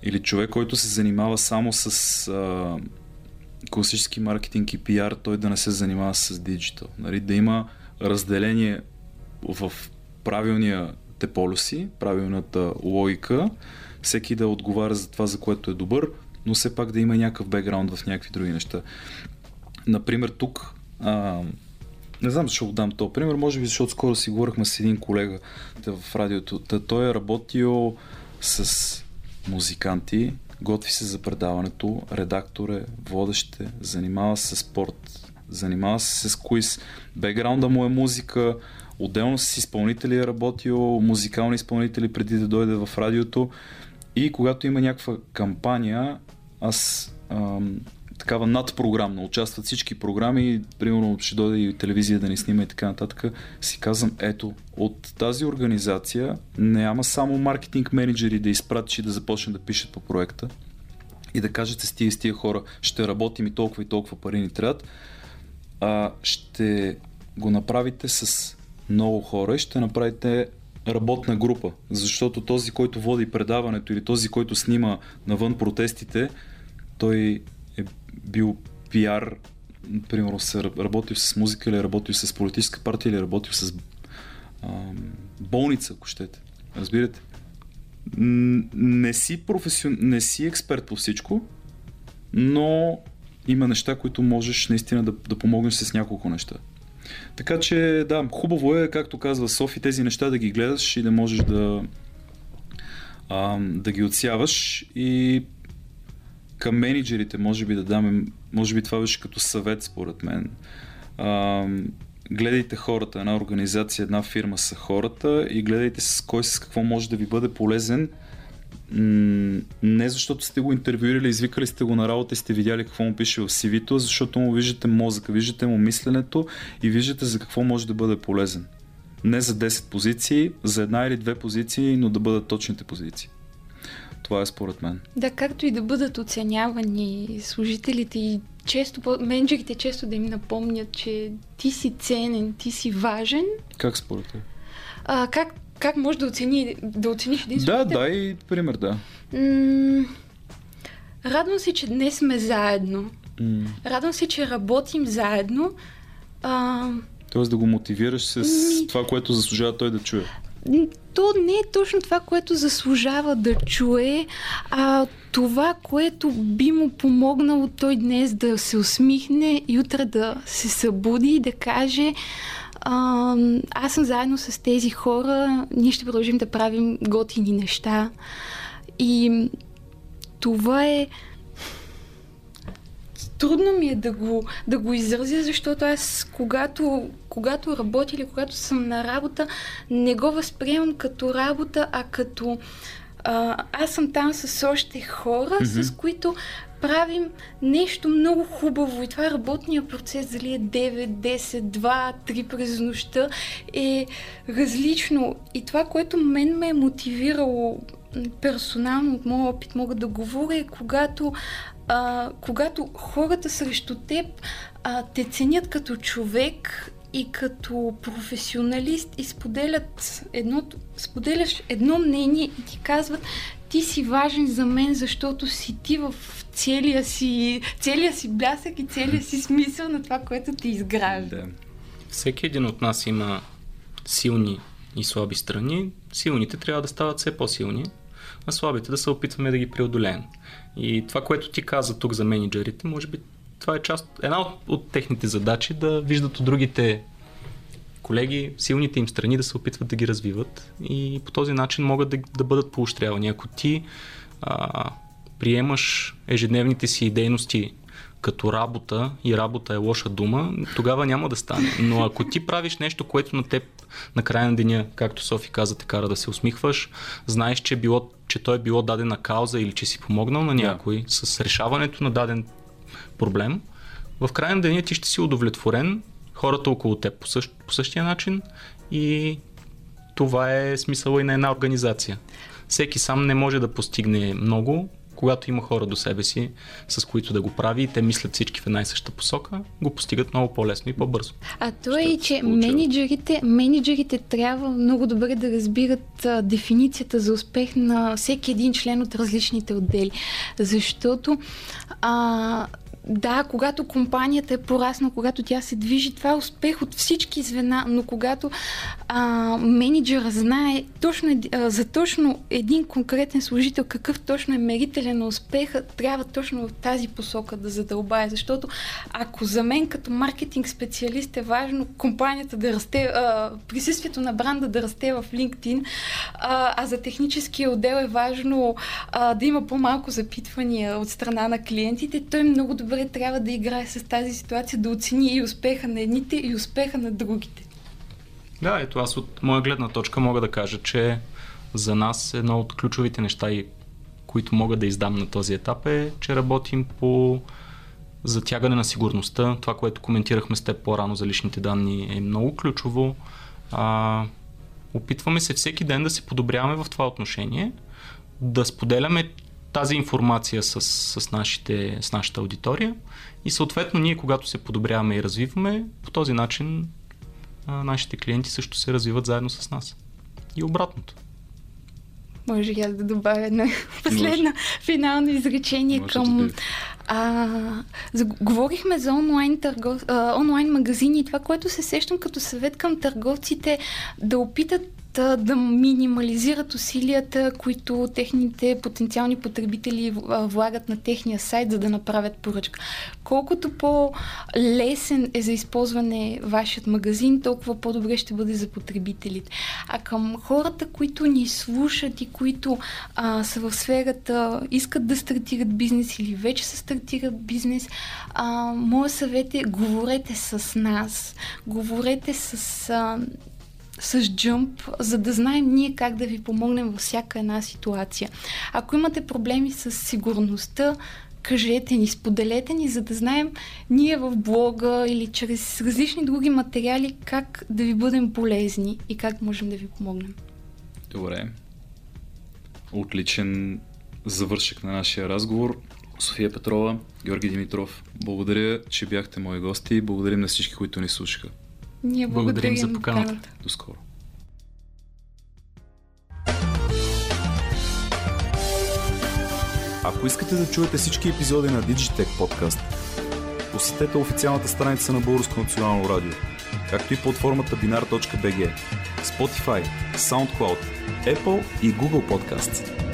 [0.02, 2.76] Или човек, който се занимава само с а,
[3.70, 6.88] класически маркетинг и пиар, той да не се занимава с диджитал.
[6.98, 7.20] Нали?
[7.20, 7.68] Да има
[8.02, 8.80] разделение
[9.42, 9.72] в
[10.24, 13.50] правилния те полюси, правилната логика,
[14.02, 16.08] всеки да отговаря за това, за което е добър,
[16.46, 18.82] но все пак да има някакъв бекграунд в някакви други неща.
[19.86, 21.40] Например, тук а,
[22.22, 24.96] не знам защо го дам този пример, може би защото скоро си говорихме с един
[24.96, 25.38] колега
[25.86, 26.58] в радиото.
[26.58, 27.96] Та той е работил
[28.40, 29.04] с
[29.48, 36.80] музиканти, готви се за предаването, редактор е, водещ занимава се спорт, занимава се с куиз,
[37.16, 38.56] бекграунда му е музика,
[39.00, 43.50] отделно с изпълнители е работил, музикални изпълнители преди да дойде в радиото.
[44.16, 46.18] И когато има някаква кампания,
[46.60, 47.80] аз ам,
[48.18, 52.86] такава надпрограмна, участват всички програми, примерно ще дойде и телевизия да ни снима и така
[52.86, 59.10] нататък, си казвам, ето, от тази организация няма само маркетинг менеджери да изпратиш и да
[59.10, 60.48] започне да пишат по проекта
[61.34, 64.40] и да кажете с тия с тия хора, ще работим и толкова и толкова пари
[64.40, 64.84] ни трябват,
[65.80, 66.96] а ще
[67.38, 68.56] го направите с
[68.90, 70.46] много хора и ще направите
[70.88, 76.28] работна група, защото този, който води предаването или този, който снима навън протестите,
[76.98, 77.42] той
[78.24, 78.56] бил
[78.90, 79.34] пиар,
[80.08, 83.74] примерно се работил с музика или работил с политическа партия или работил с
[84.62, 84.68] а,
[85.40, 86.40] болница, ако щете.
[86.76, 87.20] Разбирате?
[88.16, 89.96] Не си, професион...
[90.00, 91.46] не си експерт по всичко,
[92.32, 92.98] но
[93.48, 96.56] има неща, които можеш наистина да, да помогнеш с няколко неща.
[97.36, 101.10] Така че, да, хубаво е, както казва Софи, тези неща да ги гледаш и да
[101.10, 101.82] можеш да,
[103.28, 105.42] а, да ги отсяваш и
[106.58, 110.50] към менеджерите, може би да даме, може би това беше като съвет според мен.
[111.18, 111.66] А,
[112.30, 117.10] гледайте хората, една организация, една фирма са хората и гледайте с кой с какво може
[117.10, 118.08] да ви бъде полезен.
[118.92, 123.16] Не защото сте го интервюирали, извикали сте го на работа и сте видяли какво му
[123.16, 126.46] пише в CV-то, защото му виждате мозъка, виждате му мисленето
[126.82, 128.66] и виждате за какво може да бъде полезен.
[129.24, 133.30] Не за 10 позиции, за една или две позиции, но да бъдат точните позиции.
[134.22, 135.00] Това е според мен.
[135.16, 141.32] Да, както и да бъдат оценявани служителите и често, менеджерите често да им напомнят, че
[141.56, 143.44] ти си ценен, ти си важен.
[143.78, 144.40] Как според теб?
[145.04, 147.84] А, как, как може да, оцени, да оцениш един служител?
[147.84, 148.96] Да, дай пример, да.
[149.32, 150.04] М-
[151.26, 153.10] радвам се, че днес сме заедно.
[153.86, 155.72] Радвам се, че работим заедно.
[156.42, 156.88] А...
[157.32, 158.86] Тоест да го мотивираш с ми...
[158.86, 160.24] това, което заслужава той да чуе
[161.14, 164.26] то не е точно това, което заслужава да чуе,
[164.70, 170.68] а това, което би му помогнало той днес да се усмихне и утре да се
[170.68, 172.14] събуди и да каже
[172.80, 173.36] а,
[173.70, 178.10] аз съм заедно с тези хора, ние ще продължим да правим готини неща.
[178.98, 179.48] И
[180.40, 181.06] това е
[183.38, 188.54] трудно ми е да го, да го изразя, защото аз когато, когато работя или когато
[188.54, 189.46] съм на работа,
[189.90, 192.58] не го възприемам като работа, а като
[193.24, 195.82] а, аз съм там с още хора, mm-hmm.
[195.82, 196.34] с които
[196.80, 197.30] правим
[197.62, 202.80] нещо много хубаво и това е работния процес, дали е 9, 10, 2, 3 през
[202.80, 203.28] нощта,
[203.72, 204.06] е
[204.48, 205.36] различно.
[205.54, 207.80] И това, което мен ме е мотивирало
[208.40, 211.32] персонално от моя опит мога да говоря е когато,
[211.88, 214.26] а, когато хората срещу теб
[214.84, 220.62] а, те ценят като човек и като професионалист и споделят едно,
[220.96, 223.20] споделяш едно мнение и ти казват,
[223.70, 226.14] ти си важен за мен, защото си ти в
[226.52, 231.36] целия си, целия си блясък и целия си смисъл на това, което ти изгражда.
[231.36, 231.46] Да.
[232.08, 233.40] Всеки един от нас има
[234.06, 234.60] силни
[234.96, 235.90] и слаби страни.
[236.12, 237.84] Силните трябва да стават все по-силни,
[238.46, 240.22] а слабите да се опитваме да ги преодолеем.
[240.76, 243.18] И това, което ти каза тук за менеджерите, може би
[243.58, 247.02] това е част, една от, от техните задачи да виждат от другите
[248.10, 252.08] колеги силните им страни да се опитват да ги развиват и по този начин могат
[252.08, 253.28] да, да бъдат поощрявани.
[253.28, 253.84] Ако ти
[254.42, 254.90] а,
[255.38, 257.74] приемаш ежедневните си дейности
[258.20, 261.68] като работа и работа е лоша дума, тогава няма да стане.
[261.80, 263.62] Но ако ти правиш нещо, което на теб
[264.16, 266.90] на края на деня, както Софи каза, те кара да се усмихваш,
[267.26, 270.96] знаеш, че, било, че той е било дадена кауза или че си помогнал на някой
[270.96, 271.08] yeah.
[271.08, 272.44] с решаването на даден
[273.18, 273.60] проблем,
[274.20, 276.02] в края на деня ти ще си удовлетворен,
[276.40, 278.42] хората около теб по, същ, по същия начин
[278.90, 279.38] и
[280.14, 282.18] това е смисъла и на една организация.
[282.68, 286.50] Всеки сам не може да постигне много, когато има хора до себе си,
[286.88, 289.94] с които да го прави и те мислят всички в една и съща посока, го
[289.94, 291.32] постигат много по-лесно и по-бързо.
[291.58, 297.76] А то е, че менеджерите, менеджерите трябва много добре да разбират а, дефиницията за успех
[297.76, 300.10] на всеки един член от различните отдели.
[300.58, 301.38] Защото
[302.00, 302.66] а,
[303.06, 307.84] да, когато компанията е порасна, когато тя се движи, това е успех от всички звена,
[307.88, 308.50] но когато
[309.08, 315.26] а, менеджера знае точно, а, за точно един конкретен служител какъв точно е мерителен на
[315.26, 318.68] успеха, трябва точно в тази посока да задълбае, защото
[319.12, 324.68] ако за мен като маркетинг специалист е важно компанията да расте, а, присъствието на бранда
[324.68, 325.84] да расте в LinkedIn,
[326.34, 328.76] а, а за техническия отдел е важно
[329.12, 333.52] а, да има по-малко запитвания от страна на клиентите, той много добре добре трябва да
[333.52, 337.64] играе с тази ситуация, да оцени и успеха на едните и успеха на другите.
[338.62, 341.18] Да, ето аз от моя гледна точка мога да кажа, че
[341.74, 343.48] за нас едно от ключовите неща,
[344.26, 347.40] които мога да издам на този етап е, че работим по
[348.24, 349.56] затягане на сигурността.
[349.60, 353.16] Това, което коментирахме с теб по-рано за личните данни е много ключово.
[353.72, 354.24] А,
[354.94, 357.72] опитваме се всеки ден да се подобряваме в това отношение,
[358.40, 359.30] да споделяме
[359.72, 362.94] тази информация с, с, нашите, с нашата аудитория
[363.44, 366.88] и съответно ние, когато се подобряваме и развиваме, по този начин
[367.66, 369.96] а, нашите клиенти също се развиват заедно с нас.
[370.56, 371.14] И обратното.
[372.48, 373.64] Може и аз да добавя едно
[374.02, 374.54] последно Може.
[374.80, 376.36] финално изречение Може към...
[376.36, 376.54] Да
[377.12, 377.48] а,
[378.12, 382.76] за, говорихме за онлайн, търгов, а, онлайн магазини и това, което се сещам като съвет
[382.76, 383.78] към търговците,
[384.18, 384.82] да опитат
[385.14, 392.80] да, минимализират усилията, които техните потенциални потребители влагат на техния сайт, за да направят поръчка.
[393.24, 399.50] Колкото по-лесен е за използване вашият магазин, толкова по-добре ще бъде за потребителите.
[399.88, 402.78] А към хората, които ни слушат и които
[403.16, 407.88] а, са в сферата, искат да стартират бизнес или вече са стартират бизнес,
[408.34, 411.34] а, моят съвет е говорете с нас,
[411.66, 413.18] говорете с а,
[414.00, 418.30] с Jump, за да знаем ние как да ви помогнем във всяка една ситуация.
[418.72, 420.96] Ако имате проблеми с сигурността,
[421.42, 423.50] кажете ни, споделете ни, за да знаем
[423.90, 429.42] ние в блога или чрез различни други материали как да ви бъдем полезни и как
[429.42, 430.34] можем да ви помогнем.
[431.10, 431.48] Добре.
[432.92, 433.80] Отличен
[434.26, 435.80] завършек на нашия разговор.
[436.18, 440.00] София Петрова, Георги Димитров, благодаря, че бяхте мои гости.
[440.00, 441.48] Благодарим на всички, които ни слушаха.
[442.04, 443.50] Ние благодарим, благодарим за поканата.
[443.62, 443.96] До скоро.
[450.04, 452.78] Ако искате да чуете всички епизоди на Digitech Podcast,
[453.72, 456.32] посетете официалната страница на Българско национално радио,
[456.90, 458.70] както и платформата binar.bg,
[459.22, 459.84] Spotify,
[460.16, 460.78] SoundCloud,
[461.24, 463.09] Apple и Google Podcasts.